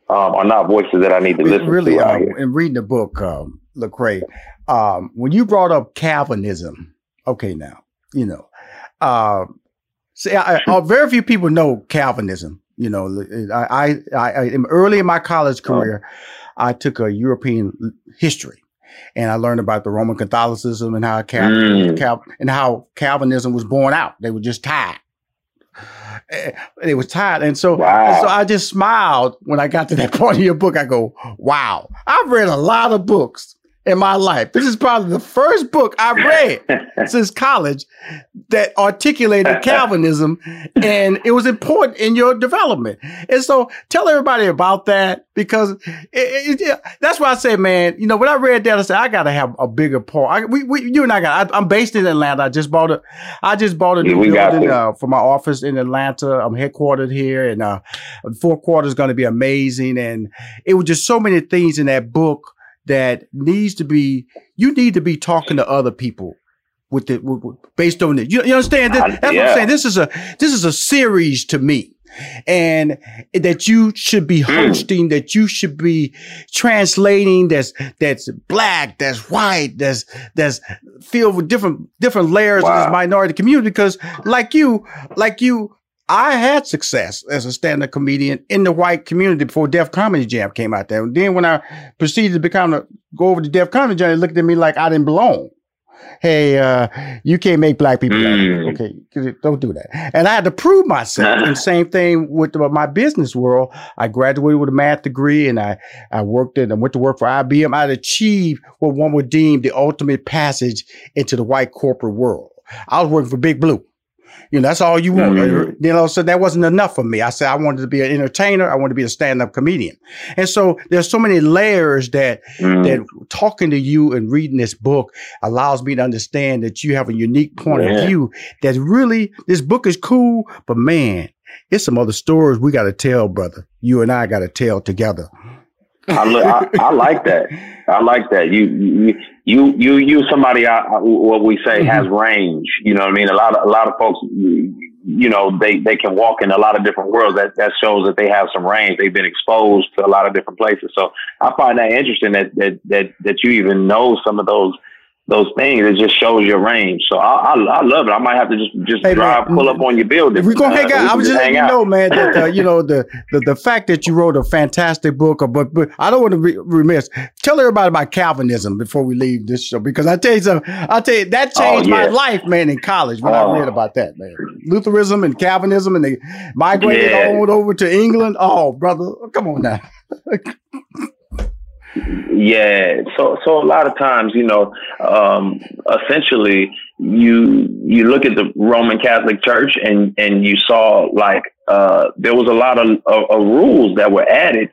um, 0.10 0.36
are 0.36 0.46
not 0.46 0.68
voices 0.68 1.02
that 1.02 1.12
I 1.12 1.20
need 1.20 1.38
to 1.38 1.44
listen 1.44 1.68
really, 1.68 1.94
to. 1.94 2.04
Really, 2.04 2.32
uh, 2.32 2.36
in 2.36 2.54
reading 2.54 2.76
the 2.76 2.82
book, 2.82 3.20
um, 3.22 3.60
Lecrae, 3.76 4.22
um, 4.68 5.10
when 5.16 5.32
you 5.32 5.46
brought 5.46 5.72
up 5.72 5.96
Calvinism, 5.96 6.94
okay, 7.26 7.56
now 7.56 7.84
you 8.14 8.26
know. 8.26 8.48
Uh, 9.00 9.46
see, 10.14 10.36
I, 10.36 10.62
I, 10.68 10.80
very 10.82 11.10
few 11.10 11.24
people 11.24 11.50
know 11.50 11.84
Calvinism. 11.90 12.62
You 12.78 12.90
know, 12.90 13.26
I, 13.54 14.00
I, 14.16 14.18
I 14.18 14.50
early 14.70 15.00
in 15.00 15.06
my 15.06 15.20
college 15.20 15.62
oh. 15.62 15.68
career, 15.68 16.08
I 16.58 16.74
took 16.74 17.00
a 17.00 17.12
European 17.12 17.96
history, 18.20 18.62
and 19.16 19.32
I 19.32 19.36
learned 19.36 19.60
about 19.60 19.84
the 19.84 19.90
Roman 19.90 20.16
Catholicism 20.16 20.96
and 20.96 21.04
how 21.06 21.22
Cal- 21.22 21.50
mm. 21.50 21.98
Cal- 21.98 22.24
and 22.40 22.50
how 22.50 22.88
Calvinism 22.96 23.54
was 23.54 23.64
born 23.64 23.94
out. 23.94 24.16
They 24.22 24.32
were 24.32 24.40
just 24.40 24.64
tied. 24.64 24.98
Eh, 26.30 26.52
they 26.84 26.94
was 26.94 27.08
tied, 27.08 27.44
and 27.44 27.58
so 27.58 27.76
wow. 27.76 28.22
so 28.22 28.28
I 28.28 28.44
just 28.46 28.68
smiled 28.68 29.38
when 29.42 29.60
I 29.60 29.68
got 29.68 29.90
to 29.90 29.96
that 29.96 30.14
part 30.18 30.36
of 30.36 30.42
your 30.42 30.54
book. 30.54 30.78
I 30.78 30.86
go, 30.86 31.16
"Wow, 31.38 31.90
I've 32.08 32.30
read 32.30 32.48
a 32.48 32.58
lot 32.58 32.92
of 32.92 33.06
books." 33.06 33.56
In 33.86 33.98
my 33.98 34.16
life. 34.16 34.52
This 34.52 34.66
is 34.68 34.76
probably 34.76 35.10
the 35.10 35.20
first 35.20 35.72
book 35.72 35.96
I 35.98 36.12
read 36.14 36.88
since 37.10 37.32
college 37.32 37.86
that 38.50 38.78
articulated 38.78 39.62
Calvinism, 39.64 40.40
and 40.76 41.20
it 41.26 41.32
was 41.32 41.48
important 41.48 41.98
in 41.98 42.16
your 42.16 42.36
development. 42.36 43.00
And 43.30 43.44
so, 43.44 43.72
tell 43.90 44.08
everybody 44.08 44.46
about 44.46 44.86
that 44.86 45.26
because 45.34 45.72
it, 45.72 46.12
it, 46.14 46.62
it, 46.62 46.82
that's 47.00 47.20
why 47.20 47.32
I 47.32 47.36
say, 47.36 47.56
man, 47.56 47.96
you 47.98 48.06
know, 48.06 48.18
when 48.18 48.30
I 48.30 48.36
read 48.36 48.64
that, 48.66 48.78
I 48.78 48.82
said 48.84 48.98
I 48.98 49.08
got 49.08 49.24
to 49.24 49.32
have 49.32 49.56
a 49.58 49.68
bigger 49.68 50.00
part. 50.00 50.44
I, 50.44 50.46
we, 50.46 50.64
we, 50.64 50.92
you 50.92 51.02
and 51.02 51.12
I 51.12 51.20
got. 51.20 51.54
I, 51.54 51.58
am 51.58 51.68
based 51.68 51.96
in 51.96 52.06
Atlanta. 52.06 52.44
I 52.44 52.50
just 52.50 52.70
bought 52.70 52.92
a, 52.92 53.02
I 53.42 53.56
just 53.56 53.80
bought 53.80 53.98
a 53.98 54.04
new 54.04 54.24
yeah, 54.32 54.52
building 54.52 54.70
uh, 54.70 54.94
for 54.94 55.08
my 55.08 55.18
office 55.18 55.64
in 55.64 55.78
Atlanta. 55.78 56.40
I'm 56.40 56.54
headquartered 56.54 57.12
here, 57.12 57.50
and 57.50 57.64
uh, 57.64 57.80
fourth 58.40 58.62
quarter 58.62 58.88
is 58.88 58.94
going 58.94 59.10
to 59.10 59.16
be 59.16 59.24
amazing. 59.24 59.98
And 59.98 60.30
it 60.66 60.76
was 60.76 60.86
just 60.86 61.08
so 61.08 61.20
many 61.20 61.40
things 61.40 61.80
in 61.80 61.88
that 61.88 62.14
book 62.14 62.54
that 62.92 63.24
needs 63.32 63.74
to 63.76 63.86
be 63.86 64.28
you 64.58 64.74
need 64.74 64.94
to 64.94 65.02
be 65.02 65.16
talking 65.18 65.58
to 65.58 65.68
other 65.68 65.92
people 65.92 66.36
with 66.90 67.10
it 67.10 67.22
based 67.78 68.04
on 68.04 68.20
it. 68.20 68.30
You, 68.30 68.44
you 68.44 68.54
understand? 68.54 68.94
This, 68.94 69.02
that's 69.22 69.34
yeah. 69.34 69.42
what 69.42 69.50
I'm 69.50 69.56
saying. 69.56 69.68
This 69.70 69.86
is 69.86 69.98
a 69.98 70.10
this 70.40 70.54
is 70.54 70.66
a 70.66 70.74
series 70.74 71.46
to 71.46 71.58
me. 71.58 71.96
And 72.46 72.98
that 73.34 73.70
you 73.70 73.94
should 73.96 74.28
be 74.28 74.42
hmm. 74.42 74.52
hosting, 74.52 75.08
mm. 75.08 75.12
that 75.12 75.34
you 75.34 75.48
should 75.48 75.78
be 75.78 76.14
translating 76.52 77.48
that's 77.48 77.72
that's 78.02 78.30
black, 78.50 78.98
that's 78.98 79.30
white, 79.30 79.78
that's 79.78 80.04
that's 80.36 80.60
filled 81.02 81.38
with 81.38 81.48
different 81.48 81.88
different 82.02 82.32
layers 82.32 82.64
wow. 82.64 82.74
of 82.74 82.80
this 82.80 82.92
minority 82.92 83.34
community. 83.34 83.70
Because 83.70 83.98
like 84.26 84.54
you, 84.54 84.86
like 85.16 85.40
you, 85.40 85.78
I 86.12 86.34
had 86.34 86.68
success 86.68 87.24
as 87.32 87.46
a 87.46 87.54
stand-up 87.54 87.92
comedian 87.92 88.44
in 88.50 88.66
the 88.66 88.74
white 88.74 89.06
community 89.06 89.46
before 89.46 89.70
Def 89.70 89.92
Comedy 89.92 90.26
Jam 90.26 90.52
came 90.52 90.74
out 90.74 90.90
there. 90.90 91.04
And 91.04 91.16
then 91.16 91.36
when 91.36 91.46
I 91.46 91.62
proceeded 92.00 92.34
to 92.34 92.40
become 92.42 92.74
a, 92.74 92.86
go 93.16 93.28
over 93.28 93.40
to 93.40 93.48
Def 93.48 93.72
Comedy 93.72 93.96
Jam, 93.96 94.10
they 94.10 94.18
looked 94.18 94.38
at 94.38 94.44
me 94.44 94.56
like 94.56 94.78
I 94.78 94.90
didn't 94.90 95.06
belong. 95.06 95.52
Hey, 96.22 96.60
uh, 96.60 96.90
you 97.24 97.40
can't 97.40 97.62
make 97.62 97.78
black 97.78 98.02
people 98.02 98.18
mm. 98.18 98.74
okay. 98.74 99.34
Don't 99.42 99.62
do 99.62 99.72
that. 99.72 100.12
And 100.14 100.28
I 100.28 100.36
had 100.36 100.44
to 100.44 100.52
prove 100.52 100.86
myself. 100.86 101.44
and 101.44 101.58
same 101.58 101.90
thing 101.90 102.30
with 102.30 102.56
my 102.56 102.88
business 102.88 103.34
world. 103.34 103.74
I 103.98 104.10
graduated 104.10 104.60
with 104.60 104.68
a 104.68 104.74
math 104.74 105.04
degree, 105.04 105.48
and 105.48 105.60
I 105.60 105.78
I 106.12 106.24
worked 106.24 106.58
in. 106.58 106.72
I 106.72 106.76
went 106.76 106.94
to 106.94 107.00
work 107.00 107.20
for 107.20 107.28
IBM. 107.28 107.74
I 107.74 107.86
achieved 107.86 108.62
what 108.80 108.96
one 108.96 109.14
would 109.14 109.30
deem 109.30 109.62
the 109.62 109.72
ultimate 109.72 110.26
passage 110.26 110.84
into 111.16 111.38
the 111.38 111.44
white 111.44 111.72
corporate 111.72 112.16
world. 112.16 112.52
I 112.88 113.02
was 113.02 113.10
working 113.10 113.30
for 113.30 113.38
Big 113.38 113.62
Blue. 113.62 113.84
You 114.52 114.60
know, 114.60 114.68
that's 114.68 114.82
all 114.82 115.00
you 115.00 115.14
want. 115.14 115.36
Mm-hmm. 115.36 115.84
You 115.84 115.94
know, 115.94 116.08
so 116.08 116.22
that 116.24 116.40
wasn't 116.40 116.66
enough 116.66 116.96
for 116.96 117.04
me. 117.04 117.22
I 117.22 117.30
said 117.30 117.48
I 117.48 117.56
wanted 117.56 117.82
to 117.82 117.88
be 117.88 118.02
an 118.02 118.12
entertainer. 118.12 118.70
I 118.70 118.76
wanted 118.76 118.90
to 118.90 118.96
be 118.96 119.04
a 119.04 119.10
stand-up 119.10 119.54
comedian. 119.54 119.98
And 120.38 120.48
so 120.48 120.78
there's 120.90 121.10
so 121.10 121.18
many 121.18 121.40
layers 121.40 122.10
that 122.12 122.42
mm-hmm. 122.60 122.84
that 122.84 123.28
talking 123.30 123.70
to 123.70 123.78
you 123.78 124.14
and 124.14 124.32
reading 124.32 124.58
this 124.58 124.74
book 124.74 125.14
allows 125.42 125.84
me 125.84 125.96
to 125.96 126.04
understand 126.04 126.64
that 126.64 126.84
you 126.84 126.96
have 126.96 127.10
a 127.10 127.14
unique 127.14 127.56
point 127.56 127.84
yeah. 127.84 127.92
of 127.92 128.08
view. 128.08 128.32
That 128.62 128.76
really 128.76 129.32
this 129.48 129.62
book 129.62 129.88
is 129.88 129.98
cool, 129.98 130.44
but 130.68 130.78
man, 130.78 131.30
it's 131.70 131.86
some 131.86 131.98
other 131.98 132.12
stories 132.12 132.60
we 132.60 132.72
got 132.72 132.84
to 132.84 132.94
tell, 132.94 133.28
brother. 133.28 133.68
You 133.80 134.02
and 134.02 134.12
I 134.12 134.28
got 134.28 134.40
to 134.40 134.50
tell 134.50 134.82
together. 134.82 135.30
I, 136.08 136.14
I, 136.14 136.70
I, 136.80 136.92
like 136.92 137.24
that. 137.26 137.48
I 137.88 138.02
like 138.02 138.30
that. 138.32 138.52
You 138.52 138.66
you 138.66 139.16
you 139.46 139.74
you, 139.78 139.98
you 139.98 140.30
somebody 140.30 140.66
I, 140.66 140.84
what 141.00 141.44
we 141.44 141.58
say 141.66 141.80
mm-hmm. 141.80 141.88
has 141.88 142.08
range. 142.08 142.68
You 142.84 142.96
know 142.96 143.02
what 143.02 143.12
I 143.12 143.14
mean? 143.14 143.30
A 143.30 143.36
lot 143.36 143.56
of 143.56 143.68
a 143.68 143.70
lot 143.70 143.88
of 143.88 143.94
folks, 144.00 144.20
you 144.24 145.30
know, 145.30 145.58
they 145.60 145.80
they 145.80 145.96
can 145.96 146.16
walk 146.16 146.42
in 146.42 146.52
a 146.52 146.58
lot 146.58 146.76
of 146.76 146.84
different 146.84 147.12
worlds. 147.12 147.36
That 147.36 147.56
that 147.58 147.74
shows 147.82 148.08
that 148.08 148.18
they 148.18 148.30
have 148.30 148.48
some 148.54 148.66
range. 148.66 148.98
They've 148.98 149.14
been 149.14 149.26
exposed 149.26 149.90
to 149.98 150.06
a 150.06 150.10
lot 150.10 150.28
of 150.28 150.34
different 150.34 150.58
places. 150.58 150.92
So 150.96 151.12
I 151.40 151.54
find 151.56 151.78
that 151.78 151.92
interesting 151.92 152.32
that 152.32 152.56
that 152.56 152.80
that 152.86 153.14
that 153.22 153.44
you 153.44 153.52
even 153.52 153.88
know 153.88 154.20
some 154.26 154.40
of 154.40 154.48
those 154.48 154.74
those 155.28 155.48
things. 155.58 155.86
It 155.86 155.96
just 155.96 156.20
shows 156.20 156.46
your 156.46 156.60
range. 156.60 157.04
So 157.08 157.18
I, 157.18 157.54
I, 157.54 157.54
I 157.54 157.82
love 157.84 158.08
it. 158.08 158.12
I 158.12 158.18
might 158.18 158.36
have 158.36 158.50
to 158.50 158.58
just 158.58 158.72
just 158.86 159.06
hey, 159.06 159.14
drive, 159.14 159.48
man, 159.48 159.58
pull 159.58 159.70
up 159.70 159.80
on 159.80 159.96
your 159.96 160.08
building. 160.08 160.46
We're 160.46 160.54
gonna 160.54 160.76
uh, 160.76 160.78
hang 160.78 160.92
out. 160.92 161.12
I 161.12 161.16
was 161.16 161.28
just 161.28 161.38
letting 161.38 161.56
you 161.56 161.62
know, 161.62 161.86
man, 161.86 162.10
that 162.10 162.36
uh, 162.36 162.46
you 162.58 162.64
know 162.64 162.82
the, 162.82 163.08
the 163.32 163.40
the 163.42 163.56
fact 163.56 163.88
that 163.88 164.08
you 164.08 164.14
wrote 164.14 164.36
a 164.36 164.44
fantastic 164.44 165.18
book. 165.18 165.42
Uh, 165.42 165.48
but 165.48 165.74
but 165.74 165.90
I 166.00 166.10
don't 166.10 166.22
want 166.22 166.34
to 166.34 166.42
be 166.42 166.58
remiss. 166.58 167.10
Tell 167.44 167.60
everybody 167.60 167.88
about 167.88 168.12
Calvinism 168.12 168.78
before 168.78 169.04
we 169.04 169.16
leave 169.16 169.48
this 169.48 169.66
show 169.66 169.80
because 169.80 170.08
I 170.08 170.18
tell 170.18 170.34
you 170.34 170.42
something. 170.42 170.72
I 170.74 171.00
tell 171.02 171.16
you 171.16 171.26
that 171.26 171.54
oh, 171.56 171.62
changed 171.62 171.92
oh, 171.92 171.96
yeah. 171.96 172.06
my 172.06 172.12
life, 172.12 172.46
man, 172.46 172.70
in 172.70 172.80
college 172.80 173.22
when 173.22 173.34
oh. 173.34 173.54
I 173.54 173.60
read 173.60 173.68
about 173.68 173.94
that, 173.96 174.18
man. 174.18 174.36
Lutheranism 174.66 175.24
and 175.24 175.38
Calvinism, 175.38 175.96
and 175.96 176.04
they 176.04 176.18
migrated 176.56 177.12
yeah. 177.12 177.40
on 177.40 177.50
over 177.50 177.74
to 177.74 177.92
England. 177.92 178.38
Oh, 178.40 178.74
brother, 178.74 179.12
come 179.34 179.48
on 179.48 179.62
now. 179.62 179.80
Yeah, 181.96 183.02
so 183.18 183.38
so 183.44 183.62
a 183.62 183.66
lot 183.66 183.86
of 183.86 183.98
times, 183.98 184.32
you 184.34 184.44
know, 184.44 184.74
um, 185.00 185.60
essentially, 186.04 186.72
you 186.98 187.68
you 187.84 188.10
look 188.10 188.26
at 188.26 188.36
the 188.36 188.52
Roman 188.56 188.98
Catholic 189.00 189.44
Church 189.44 189.78
and 189.84 190.14
and 190.18 190.46
you 190.46 190.56
saw 190.58 191.10
like 191.12 191.44
uh, 191.68 192.12
there 192.18 192.36
was 192.36 192.48
a 192.48 192.54
lot 192.54 192.78
of, 192.78 193.02
of, 193.06 193.30
of 193.30 193.46
rules 193.46 193.96
that 193.98 194.12
were 194.12 194.28
added 194.28 194.70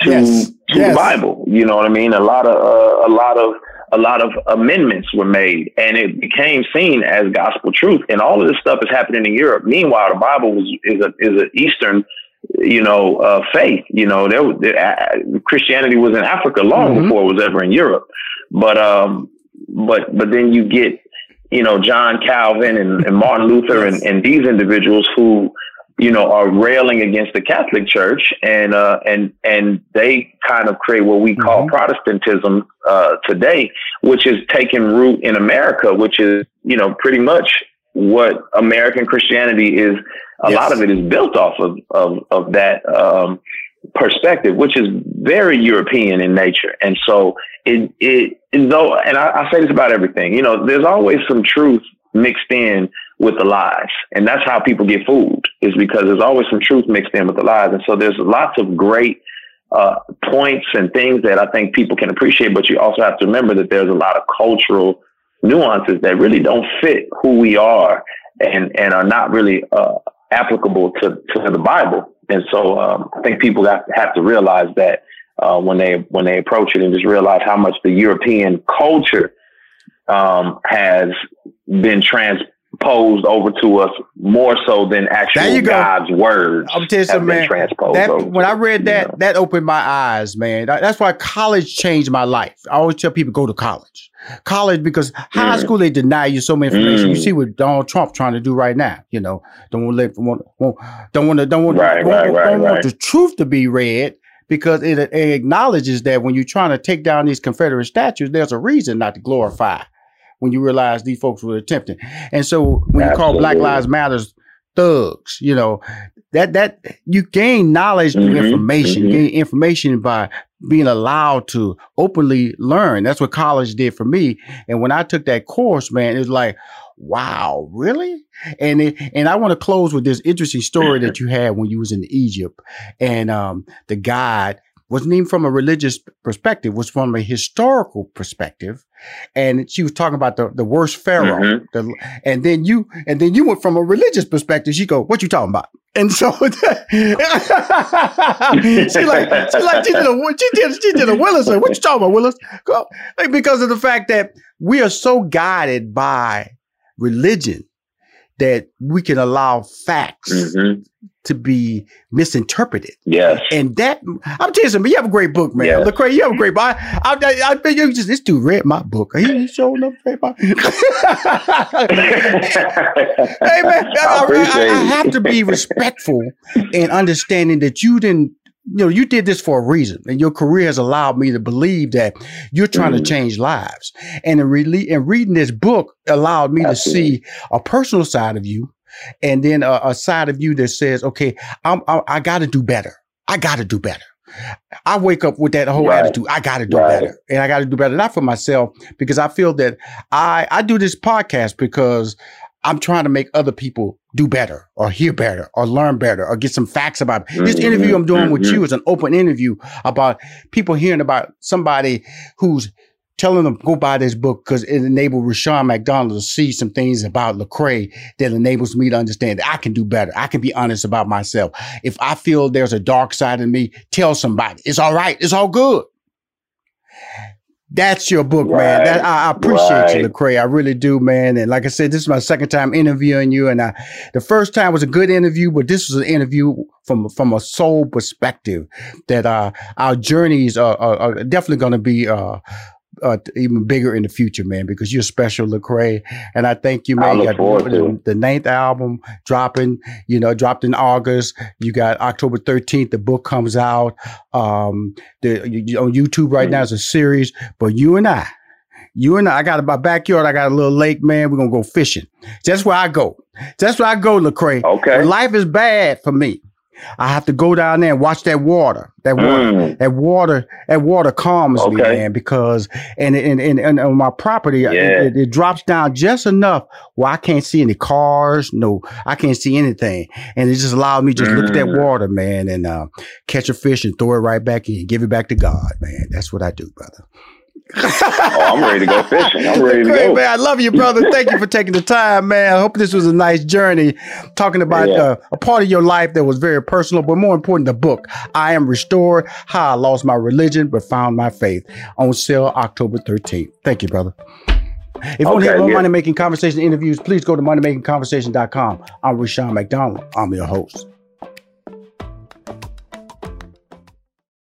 to 0.00 0.10
yes. 0.10 0.46
to 0.68 0.78
yes. 0.78 0.90
the 0.90 0.94
Bible. 0.94 1.44
You 1.48 1.64
know 1.64 1.76
what 1.76 1.86
I 1.86 1.90
mean? 1.90 2.12
A 2.12 2.20
lot 2.20 2.46
of 2.46 2.54
uh, 2.54 3.08
a 3.08 3.10
lot 3.12 3.36
of 3.36 3.54
a 3.92 3.98
lot 3.98 4.22
of 4.22 4.30
amendments 4.46 5.12
were 5.12 5.24
made, 5.24 5.72
and 5.76 5.96
it 5.96 6.20
became 6.20 6.64
seen 6.74 7.02
as 7.02 7.32
gospel 7.32 7.72
truth. 7.72 8.02
And 8.08 8.20
all 8.20 8.40
of 8.40 8.48
this 8.48 8.58
stuff 8.60 8.78
is 8.82 8.90
happening 8.90 9.26
in 9.26 9.34
Europe. 9.34 9.64
Meanwhile, 9.64 10.10
the 10.14 10.20
Bible 10.20 10.54
was 10.54 10.72
is 10.84 11.00
a 11.00 11.12
is 11.18 11.42
an 11.42 11.50
Eastern 11.54 12.04
you 12.58 12.82
know, 12.82 13.16
uh, 13.16 13.42
faith. 13.52 13.84
You 13.90 14.06
know, 14.06 14.28
there, 14.28 14.42
there 14.58 14.78
uh, 14.78 15.40
Christianity 15.44 15.96
was 15.96 16.16
in 16.16 16.24
Africa 16.24 16.62
long 16.62 16.94
mm-hmm. 16.94 17.02
before 17.04 17.22
it 17.22 17.34
was 17.34 17.42
ever 17.42 17.62
in 17.62 17.72
Europe. 17.72 18.08
But 18.50 18.78
um, 18.78 19.30
but 19.68 20.16
but 20.16 20.30
then 20.30 20.52
you 20.52 20.68
get 20.68 21.00
you 21.50 21.62
know 21.62 21.78
John 21.78 22.20
Calvin 22.24 22.76
and, 22.76 23.04
and 23.04 23.16
Martin 23.16 23.46
Luther 23.46 23.86
and, 23.86 24.02
and 24.02 24.24
these 24.24 24.46
individuals 24.46 25.08
who 25.16 25.52
you 25.98 26.10
know 26.10 26.32
are 26.32 26.50
railing 26.50 27.02
against 27.02 27.32
the 27.34 27.42
Catholic 27.42 27.86
Church 27.86 28.32
and 28.42 28.74
uh, 28.74 29.00
and 29.06 29.32
and 29.44 29.82
they 29.92 30.34
kind 30.46 30.68
of 30.68 30.78
create 30.78 31.04
what 31.04 31.20
we 31.20 31.36
call 31.36 31.66
mm-hmm. 31.66 31.76
Protestantism 31.76 32.66
uh, 32.88 33.16
today, 33.28 33.70
which 34.02 34.26
is 34.26 34.36
taking 34.48 34.82
root 34.82 35.22
in 35.22 35.36
America, 35.36 35.94
which 35.94 36.18
is 36.18 36.46
you 36.64 36.76
know 36.76 36.94
pretty 36.98 37.18
much 37.18 37.62
what 37.92 38.44
American 38.54 39.04
Christianity 39.04 39.76
is 39.76 39.96
a 40.42 40.50
yes. 40.50 40.58
lot 40.58 40.72
of 40.72 40.82
it 40.82 40.90
is 40.90 41.08
built 41.08 41.36
off 41.36 41.54
of 41.58 41.78
of, 41.90 42.18
of 42.30 42.52
that 42.52 42.86
um, 42.88 43.40
perspective, 43.94 44.56
which 44.56 44.76
is 44.76 44.88
very 45.04 45.58
European 45.58 46.20
in 46.20 46.34
nature. 46.34 46.74
And 46.80 46.98
so 47.06 47.34
it 47.64 47.92
it 48.00 48.38
though, 48.52 48.96
and 48.96 49.16
I, 49.16 49.44
I 49.44 49.50
say 49.50 49.60
this 49.60 49.70
about 49.70 49.92
everything. 49.92 50.34
You 50.34 50.42
know, 50.42 50.66
there's 50.66 50.84
always 50.84 51.18
some 51.28 51.42
truth 51.42 51.82
mixed 52.14 52.50
in 52.50 52.88
with 53.18 53.36
the 53.38 53.44
lies, 53.44 53.90
and 54.12 54.26
that's 54.26 54.42
how 54.44 54.60
people 54.60 54.86
get 54.86 55.06
fooled. 55.06 55.44
Is 55.60 55.74
because 55.76 56.04
there's 56.04 56.22
always 56.22 56.46
some 56.50 56.60
truth 56.60 56.86
mixed 56.86 57.14
in 57.14 57.26
with 57.26 57.36
the 57.36 57.44
lies, 57.44 57.70
and 57.72 57.82
so 57.86 57.96
there's 57.96 58.18
lots 58.18 58.60
of 58.60 58.76
great. 58.76 59.22
Uh, 59.72 60.00
points 60.24 60.66
and 60.72 60.92
things 60.92 61.22
that 61.22 61.38
I 61.38 61.46
think 61.52 61.76
people 61.76 61.96
can 61.96 62.10
appreciate, 62.10 62.52
but 62.52 62.68
you 62.68 62.76
also 62.80 63.02
have 63.02 63.16
to 63.20 63.26
remember 63.26 63.54
that 63.54 63.70
there's 63.70 63.88
a 63.88 63.92
lot 63.92 64.16
of 64.16 64.24
cultural 64.36 65.00
nuances 65.44 66.00
that 66.02 66.18
really 66.18 66.40
don't 66.40 66.66
fit 66.80 67.08
who 67.22 67.38
we 67.38 67.56
are 67.56 68.02
and 68.40 68.76
and 68.76 68.92
are 68.92 69.04
not 69.04 69.30
really 69.30 69.62
uh, 69.70 69.98
applicable 70.30 70.92
to, 71.02 71.22
to 71.34 71.50
the 71.50 71.58
Bible. 71.58 72.12
And 72.28 72.44
so 72.50 72.78
um, 72.78 73.10
I 73.14 73.22
think 73.22 73.40
people 73.40 73.64
have, 73.66 73.82
have 73.94 74.14
to 74.14 74.22
realize 74.22 74.68
that 74.76 75.04
uh, 75.38 75.58
when 75.58 75.78
they 75.78 76.04
when 76.10 76.24
they 76.24 76.38
approach 76.38 76.76
it 76.76 76.82
and 76.82 76.92
just 76.92 77.06
realize 77.06 77.40
how 77.44 77.56
much 77.56 77.74
the 77.82 77.90
European 77.90 78.62
culture 78.78 79.32
um, 80.06 80.60
has 80.66 81.08
been 81.66 82.02
transposed 82.80 83.24
over 83.26 83.50
to 83.62 83.78
us 83.78 83.90
more 84.16 84.56
so 84.66 84.86
than 84.86 85.08
actual 85.08 85.60
God's 85.62 86.10
words. 86.10 86.70
I'm 86.72 86.86
telling 86.86 87.00
you 87.00 87.04
something, 87.06 87.26
man. 87.26 87.48
That, 87.48 88.26
when 88.30 88.44
I 88.44 88.52
read 88.52 88.84
that, 88.86 89.18
that 89.18 89.36
opened 89.36 89.66
my 89.66 89.80
eyes, 89.80 90.36
man. 90.36 90.66
That's 90.66 91.00
why 91.00 91.12
college 91.12 91.74
changed 91.74 92.10
my 92.10 92.24
life. 92.24 92.60
I 92.70 92.74
always 92.74 92.96
tell 92.96 93.10
people 93.10 93.32
go 93.32 93.46
to 93.46 93.54
college 93.54 94.10
college 94.44 94.82
because 94.82 95.12
high 95.14 95.56
mm. 95.56 95.60
school 95.60 95.78
they 95.78 95.88
deny 95.88 96.26
you 96.26 96.42
so 96.42 96.54
much 96.54 96.72
information. 96.72 97.06
Mm. 97.06 97.10
You 97.10 97.16
see 97.16 97.32
what 97.32 97.56
Donald 97.56 97.88
Trump 97.88 98.12
trying 98.12 98.34
to 98.34 98.40
do 98.40 98.52
right 98.52 98.76
now. 98.76 99.02
You 99.10 99.20
know, 99.20 99.42
don't 99.70 99.86
want 99.86 99.98
to 99.98 100.20
want, 100.20 100.42
don't 101.12 101.26
want 101.26 101.38
to 101.38 101.46
don't 101.46 101.64
want 101.64 101.78
right, 101.78 102.02
don't, 102.02 102.10
right, 102.10 102.24
don't, 102.24 102.34
right, 102.34 102.50
don't 102.50 102.60
want 102.60 102.82
the 102.82 102.92
truth 102.92 103.36
to 103.36 103.46
be 103.46 103.66
read 103.66 104.14
because 104.48 104.82
it, 104.82 104.98
it 104.98 105.30
acknowledges 105.30 106.02
that 106.02 106.22
when 106.22 106.34
you're 106.34 106.44
trying 106.44 106.70
to 106.70 106.78
take 106.78 107.02
down 107.02 107.24
these 107.24 107.40
Confederate 107.40 107.86
statues, 107.86 108.30
there's 108.30 108.52
a 108.52 108.58
reason 108.58 108.98
not 108.98 109.14
to 109.14 109.20
glorify 109.20 109.82
when 110.40 110.52
you 110.52 110.60
realize 110.60 111.02
these 111.02 111.20
folks 111.20 111.42
were 111.42 111.56
attempting. 111.56 111.96
And 112.32 112.44
so 112.44 112.82
when 112.88 113.08
you 113.08 113.16
call 113.16 113.38
Black 113.38 113.56
Lives 113.56 113.88
Matters 113.88 114.34
thugs, 114.76 115.38
you 115.40 115.54
know, 115.54 115.80
that 116.32 116.52
that 116.52 116.80
you 117.06 117.22
gain 117.22 117.72
knowledge 117.72 118.12
through 118.12 118.34
Mhm, 118.34 118.44
information, 118.44 119.02
mhm. 119.02 119.06
you 119.06 119.12
gain 119.12 119.30
information 119.30 120.00
by 120.00 120.28
being 120.68 120.86
allowed 120.86 121.48
to 121.48 121.76
openly 121.96 122.54
learn. 122.58 123.02
That's 123.02 123.20
what 123.20 123.30
college 123.32 123.74
did 123.74 123.94
for 123.94 124.04
me. 124.04 124.38
And 124.68 124.80
when 124.82 124.92
I 124.92 125.02
took 125.02 125.24
that 125.26 125.46
course, 125.46 125.90
man, 125.90 126.14
it 126.14 126.18
was 126.18 126.28
like, 126.28 126.56
wow, 126.98 127.68
really? 127.72 128.22
And 128.58 128.80
it, 128.80 128.96
and 129.14 129.28
I 129.28 129.36
want 129.36 129.52
to 129.52 129.56
close 129.56 129.92
with 129.94 130.04
this 130.04 130.20
interesting 130.24 130.60
story 130.60 130.98
that 131.00 131.18
you 131.18 131.28
had 131.28 131.56
when 131.56 131.68
you 131.70 131.78
was 131.78 131.92
in 131.92 132.04
Egypt, 132.10 132.60
and 133.00 133.30
um, 133.30 133.64
the 133.88 133.96
guide 133.96 134.60
wasn't 134.90 135.12
even 135.14 135.26
from 135.26 135.44
a 135.44 135.50
religious 135.50 135.98
perspective, 136.24 136.74
was 136.74 136.90
from 136.90 137.14
a 137.14 137.20
historical 137.22 138.04
perspective, 138.14 138.84
and 139.34 139.70
she 139.70 139.82
was 139.82 139.92
talking 139.92 140.14
about 140.16 140.36
the, 140.36 140.50
the 140.54 140.64
worst 140.64 140.96
pharaoh, 140.96 141.40
Mhm. 141.40 141.64
the, 141.72 141.94
and 142.24 142.44
then 142.44 142.64
you 142.64 142.86
and 143.06 143.20
then 143.20 143.34
you 143.34 143.46
went 143.46 143.62
from 143.62 143.76
a 143.76 143.82
religious 143.82 144.24
perspective. 144.24 144.74
She 144.74 144.86
go, 144.86 145.02
"What 145.02 145.22
you 145.22 145.28
talking 145.28 145.50
about?" 145.50 145.68
And 145.94 146.12
so 146.12 146.30
she 146.40 147.14
like 149.04 149.50
she 149.50 149.60
like 149.62 149.84
she 149.84 149.92
did 149.92 150.06
a 150.06 150.34
she 150.38 150.48
did 150.54 150.82
she 150.82 150.92
did 150.92 151.08
a 151.08 151.14
Willis. 151.14 151.46
What 151.48 151.68
you 151.70 151.74
talking 151.80 152.02
about, 152.02 152.12
Willis? 152.12 152.36
Go. 152.64 152.86
Like, 153.18 153.30
because 153.32 153.62
of 153.62 153.68
the 153.68 153.76
fact 153.76 154.08
that 154.08 154.32
we 154.58 154.82
are 154.82 154.90
so 154.90 155.22
guided 155.22 155.94
by 155.94 156.50
religion 156.98 157.64
that 158.40 158.68
we 158.80 159.00
can 159.02 159.16
allow 159.18 159.62
facts 159.62 160.32
Mhm. 160.32 160.84
to 161.24 161.34
be 161.34 161.86
misinterpreted. 162.10 162.94
Yes. 163.04 163.40
And 163.52 163.76
that 163.76 164.00
I'm 164.26 164.52
telling 164.52 164.64
you 164.64 164.68
something. 164.70 164.90
You 164.90 164.96
have 164.96 165.06
a 165.06 165.10
great 165.10 165.32
book, 165.32 165.54
man. 165.54 165.66
Lecrae, 165.84 166.12
you 166.12 166.22
have 166.22 166.32
a 166.32 166.36
great 166.36 166.54
book. 166.54 166.62
I, 166.64 167.00
I, 167.04 167.58
I, 167.64 167.68
you 167.68 167.92
just 167.92 168.08
this 168.08 168.20
dude 168.20 168.42
read 168.42 168.64
my 168.64 168.82
book. 168.82 169.12
He, 169.16 169.24
he 169.40 169.46
showing 169.46 169.84
up 169.84 169.92
hey 170.04 170.16
man, 173.62 173.86
I, 173.86 174.00
I, 174.06 174.26
I- 174.28 174.68
I 174.70 174.84
have 174.84 175.10
to 175.12 175.20
be 175.20 175.42
respectful 175.42 176.20
and 176.74 176.90
understanding 176.90 177.58
that 177.60 177.82
you 177.82 178.00
didn't. 178.00 178.32
You 178.72 178.84
know, 178.84 178.88
you 178.88 179.04
did 179.04 179.26
this 179.26 179.40
for 179.40 179.58
a 179.58 179.66
reason, 179.66 180.02
and 180.06 180.20
your 180.20 180.30
career 180.30 180.66
has 180.66 180.78
allowed 180.78 181.18
me 181.18 181.30
to 181.32 181.40
believe 181.40 181.90
that 181.92 182.14
you're 182.52 182.66
trying 182.68 182.92
to 182.92 182.98
Mhm. 182.98 183.06
change 183.06 183.38
lives. 183.38 183.92
And 184.24 184.40
in, 184.40 184.48
re- 184.48 184.88
and 184.88 185.06
reading 185.08 185.34
this 185.34 185.50
book 185.50 185.94
allowed 186.08 186.52
me 186.52 186.64
Absolutely. 186.64 187.10
to 187.10 187.16
see 187.16 187.24
a 187.50 187.60
personal 187.60 188.04
side 188.04 188.36
of 188.36 188.46
you, 188.46 188.72
and 189.22 189.42
then 189.42 189.62
a, 189.62 189.80
a 189.84 189.94
side 189.94 190.28
of 190.28 190.40
you 190.40 190.54
that 190.56 190.68
says, 190.68 191.02
"Okay, 191.02 191.34
I'm, 191.64 191.82
I, 191.88 192.02
I 192.08 192.20
got 192.20 192.38
to 192.40 192.46
do 192.46 192.62
better. 192.62 192.94
I 193.28 193.36
got 193.38 193.58
to 193.58 193.64
do 193.64 193.78
better." 193.78 194.04
I 194.86 194.96
wake 194.96 195.24
up 195.24 195.38
with 195.40 195.52
that 195.52 195.66
whole 195.66 195.88
Right. 195.88 196.04
attitude. 196.04 196.26
I 196.30 196.38
got 196.38 196.58
to 196.58 196.66
do 196.66 196.76
Right. 196.78 197.00
better, 197.00 197.18
and 197.28 197.38
I 197.42 197.48
got 197.48 197.58
to 197.60 197.64
do 197.66 197.76
better. 197.76 197.96
Not 197.96 198.14
for 198.14 198.20
myself 198.20 198.70
because 198.98 199.18
I 199.18 199.26
feel 199.28 199.52
that 199.54 199.76
I 200.12 200.46
I 200.50 200.62
do 200.62 200.78
this 200.78 200.94
podcast 200.98 201.56
because 201.56 202.16
I'm 202.62 202.78
trying 202.78 203.04
to 203.04 203.10
make 203.10 203.28
other 203.34 203.52
people 203.52 203.98
do 204.14 204.26
better, 204.26 204.68
or 204.74 204.90
hear 204.90 205.12
better, 205.12 205.48
or 205.54 205.66
learn 205.66 205.98
better, 205.98 206.26
or 206.26 206.36
get 206.36 206.52
some 206.52 206.66
facts 206.66 207.00
about 207.00 207.22
it. 207.22 207.44
This 207.44 207.56
Mhm, 207.56 207.64
interview 207.64 207.94
I'm 207.94 208.06
doing 208.06 208.30
with 208.30 208.42
mhm. 208.42 208.52
you 208.52 208.64
is 208.64 208.72
an 208.72 208.82
open 208.86 209.14
interview 209.14 209.56
about 209.84 210.20
people 210.50 210.74
hearing 210.74 211.00
about 211.00 211.32
somebody 211.40 212.04
who's 212.38 212.72
telling 213.18 213.44
them 213.44 213.58
go 213.62 213.76
buy 213.76 213.98
this 213.98 214.14
book 214.14 214.44
because 214.44 214.64
it 214.64 214.82
enabled 214.82 215.26
Rushion 215.26 215.66
McDonald 215.66 216.18
to 216.18 216.26
see 216.26 216.50
some 216.52 216.70
things 216.70 217.04
about 217.04 217.36
Lecrae 217.36 217.92
that 218.18 218.32
enables 218.32 218.74
me 218.74 218.88
to 218.88 218.96
understand 218.96 219.38
that 219.38 219.46
I 219.52 219.58
can 219.58 219.74
do 219.74 219.84
better. 219.84 220.10
I 220.16 220.26
can 220.26 220.40
be 220.40 220.54
honest 220.54 220.86
about 220.86 221.06
myself. 221.06 221.52
If 221.84 221.98
I 222.00 222.14
feel 222.14 222.48
there's 222.48 222.72
a 222.72 222.80
dark 222.80 223.12
side 223.12 223.42
in 223.42 223.50
me, 223.50 223.72
tell 223.90 224.14
somebody. 224.14 224.62
It's 224.64 224.78
all 224.78 224.94
right. 224.94 225.18
It's 225.20 225.34
all 225.34 225.48
good. 225.48 225.84
That's 227.72 228.10
your 228.10 228.24
book, 228.24 228.48
man. 228.48 228.84
That 228.84 229.04
I, 229.04 229.28
I 229.28 229.30
appreciate 229.30 229.96
you, 229.96 230.02
Right. 230.02 230.12
Lecrae. 230.12 230.40
I 230.40 230.44
really 230.44 230.74
do, 230.74 230.98
man. 230.98 231.36
And 231.36 231.48
like 231.48 231.64
I 231.64 231.68
said, 231.68 231.92
this 231.92 232.02
is 232.02 232.08
my 232.08 232.18
second 232.18 232.48
time 232.48 232.74
interviewing 232.74 233.30
you, 233.30 233.48
and 233.48 233.62
I, 233.62 233.74
the 234.12 234.20
first 234.20 234.54
time 234.54 234.72
was 234.72 234.82
a 234.82 234.88
good 234.88 235.08
interview, 235.08 235.52
but 235.52 235.68
this 235.68 235.88
was 235.88 235.98
an 235.98 236.08
interview 236.08 236.54
from 236.84 237.08
from 237.10 237.32
a 237.32 237.38
soul 237.38 237.86
perspective. 237.86 238.66
That 239.06 239.24
uh, 239.24 239.52
our 239.76 239.94
journeys 239.94 240.56
are, 240.56 240.76
are, 240.78 240.96
are 240.96 241.24
definitely 241.24 241.58
going 241.58 241.72
to 241.72 241.78
be 241.78 242.08
uh, 242.08 242.38
uh, 243.02 243.18
even 243.36 243.64
bigger 243.64 243.94
in 243.94 244.02
the 244.02 244.08
future, 244.08 244.44
man. 244.44 244.66
Because 244.66 244.92
you're 244.92 245.02
special, 245.02 245.46
Lecrae, 245.46 246.02
and 246.34 246.46
I 246.46 246.54
thank 246.54 246.88
you, 246.88 246.96
man. 246.96 247.08
I 247.08 247.12
You 247.12 247.18
look 247.18 247.26
got 247.28 247.36
forward 247.36 247.72
the, 247.72 248.00
the 248.04 248.14
ninth 248.14 248.46
album 248.46 249.00
dropping. 249.26 249.78
You 250.06 250.20
know, 250.20 250.34
dropped 250.34 250.64
in 250.64 250.74
August. 250.74 251.34
You 251.58 251.72
got 251.72 252.00
October 252.00 252.38
13th. 252.38 252.90
The 252.90 252.98
book 252.98 253.24
comes 253.24 253.56
out. 253.56 253.96
Um, 254.32 254.94
the 255.22 255.48
you, 255.48 255.78
on 255.78 255.92
YouTube 255.92 256.32
right 256.32 256.50
now 256.50 256.62
is 256.62 256.72
a 256.72 256.78
series. 256.78 257.32
But 257.58 257.76
you 257.76 257.96
and 257.96 258.06
I, 258.06 258.26
you 258.94 259.16
and 259.16 259.28
I, 259.28 259.38
I 259.38 259.42
got 259.42 259.64
my 259.64 259.76
backyard. 259.76 260.26
I 260.26 260.32
got 260.32 260.50
a 260.50 260.54
little 260.54 260.72
lake, 260.72 261.02
man. 261.02 261.30
We're 261.30 261.38
gonna 261.38 261.50
go 261.50 261.62
fishing. 261.62 262.06
That's 262.44 262.64
where 262.64 262.76
I 262.76 262.88
go. 262.88 263.16
That's 263.58 263.78
where 263.78 263.88
I 263.88 263.96
go, 263.96 264.18
Lecrae. 264.18 264.62
Okay. 264.62 264.98
When 264.98 265.08
life 265.08 265.34
is 265.34 265.44
bad 265.44 266.02
for 266.02 266.12
me, 266.12 266.42
I 266.98 267.08
have 267.08 267.24
to 267.26 267.32
go 267.32 267.54
down 267.54 267.80
there 267.80 267.92
and 267.92 268.00
watch 268.00 268.24
that 268.24 268.40
water. 268.40 268.92
That 269.04 269.16
water. 269.16 269.52
Mm. 269.52 269.78
That 269.78 269.92
water, 269.94 270.48
that 270.68 270.82
water 270.82 271.10
calms 271.12 271.66
me, 271.68 271.76
man, 271.76 272.12
because 272.12 272.68
and 272.98 273.16
and 273.16 273.40
and, 273.40 273.58
and 273.58 273.80
on 273.80 273.94
my 273.96 274.10
property, 274.10 274.64
it- 274.64 274.72
Yeah. 274.74 275.02
it, 275.02 275.16
it 275.16 275.30
drops 275.30 275.62
down 275.62 275.94
just 275.94 276.26
enough 276.26 276.64
where 276.96 277.10
I 277.10 277.16
can't 277.16 277.44
see 277.44 277.62
any 277.62 277.74
cars, 277.74 278.52
no, 278.52 278.82
I 279.06 279.14
can't 279.14 279.36
see 279.36 279.56
anything, 279.56 280.08
and 280.36 280.50
it 280.50 280.54
just 280.56 280.74
allowed 280.74 281.04
me 281.04 281.14
just 281.14 281.30
look 281.30 281.46
at 281.46 281.54
that 281.54 281.66
Mm. 281.66 281.82
water, 281.82 282.08
man, 282.08 282.48
and 282.48 282.66
uh, 282.66 282.86
catch 283.26 283.48
a 283.48 283.54
fish 283.54 283.84
and 283.84 283.98
throw 283.98 284.12
it 284.14 284.18
right 284.18 284.44
back 284.44 284.68
in, 284.68 284.86
give 284.86 285.02
it 285.02 285.08
back 285.08 285.28
to 285.28 285.34
God, 285.34 285.70
man. 285.80 286.06
That's 286.10 286.32
what 286.32 286.42
I 286.42 286.50
do, 286.50 286.70
brother. 286.76 287.04
Oh, 287.76 288.54
I'm 288.56 288.62
ready 288.62 288.80
to 288.80 288.86
go 288.86 289.02
fishing. 289.04 289.46
I'm 289.46 289.62
ready 289.62 289.84
to 289.84 289.90
Great, 289.90 290.06
go. 290.08 290.14
man. 290.14 290.28
I 290.28 290.36
love 290.36 290.60
you, 290.60 290.70
brother. 290.70 291.08
Thank 291.10 291.30
you 291.30 291.38
for 291.38 291.46
taking 291.46 291.72
the 291.72 291.82
time, 291.82 292.28
man. 292.28 292.54
I 292.54 292.60
hope 292.60 292.76
this 292.76 292.92
was 292.92 293.06
a 293.06 293.12
nice 293.12 293.44
journey 293.44 293.94
talking 294.36 294.62
about 294.62 294.88
Yeah. 294.88 294.94
uh, 295.02 295.16
a 295.32 295.36
part 295.36 295.62
of 295.62 295.68
your 295.70 295.82
life 295.82 296.14
that 296.14 296.24
was 296.24 296.38
very 296.38 296.62
personal, 296.62 297.02
but 297.02 297.16
more 297.16 297.34
important, 297.34 297.66
the 297.66 297.74
book, 297.74 298.06
I 298.34 298.54
Am 298.54 298.66
Restored 298.66 299.26
How 299.46 299.70
I 299.70 299.74
Lost 299.74 300.04
My 300.04 300.14
Religion 300.14 300.68
But 300.68 300.82
Found 300.84 301.16
My 301.16 301.30
Faith, 301.30 301.64
on 301.98 302.12
sale 302.12 302.52
October 302.56 302.98
13th. 302.98 303.50
Thank 303.64 303.82
you, 303.82 303.88
brother. 303.88 304.12
If 305.02 305.20
you 305.20 305.26
want 305.26 305.42
to 305.44 305.46
Okay, 305.48 305.56
hear 305.56 305.58
more 305.58 305.68
yeah. 305.70 305.74
money 305.76 305.88
making 305.88 306.14
conversation 306.14 306.60
interviews, 306.60 306.98
please 307.00 307.24
go 307.24 307.34
to 307.34 307.40
moneymakingconversation.com. 307.42 308.84
I'm 309.02 309.16
Rushion 309.16 309.54
McDonald. 309.54 310.04
I'm 310.16 310.32
your 310.34 310.44
host. 310.46 310.86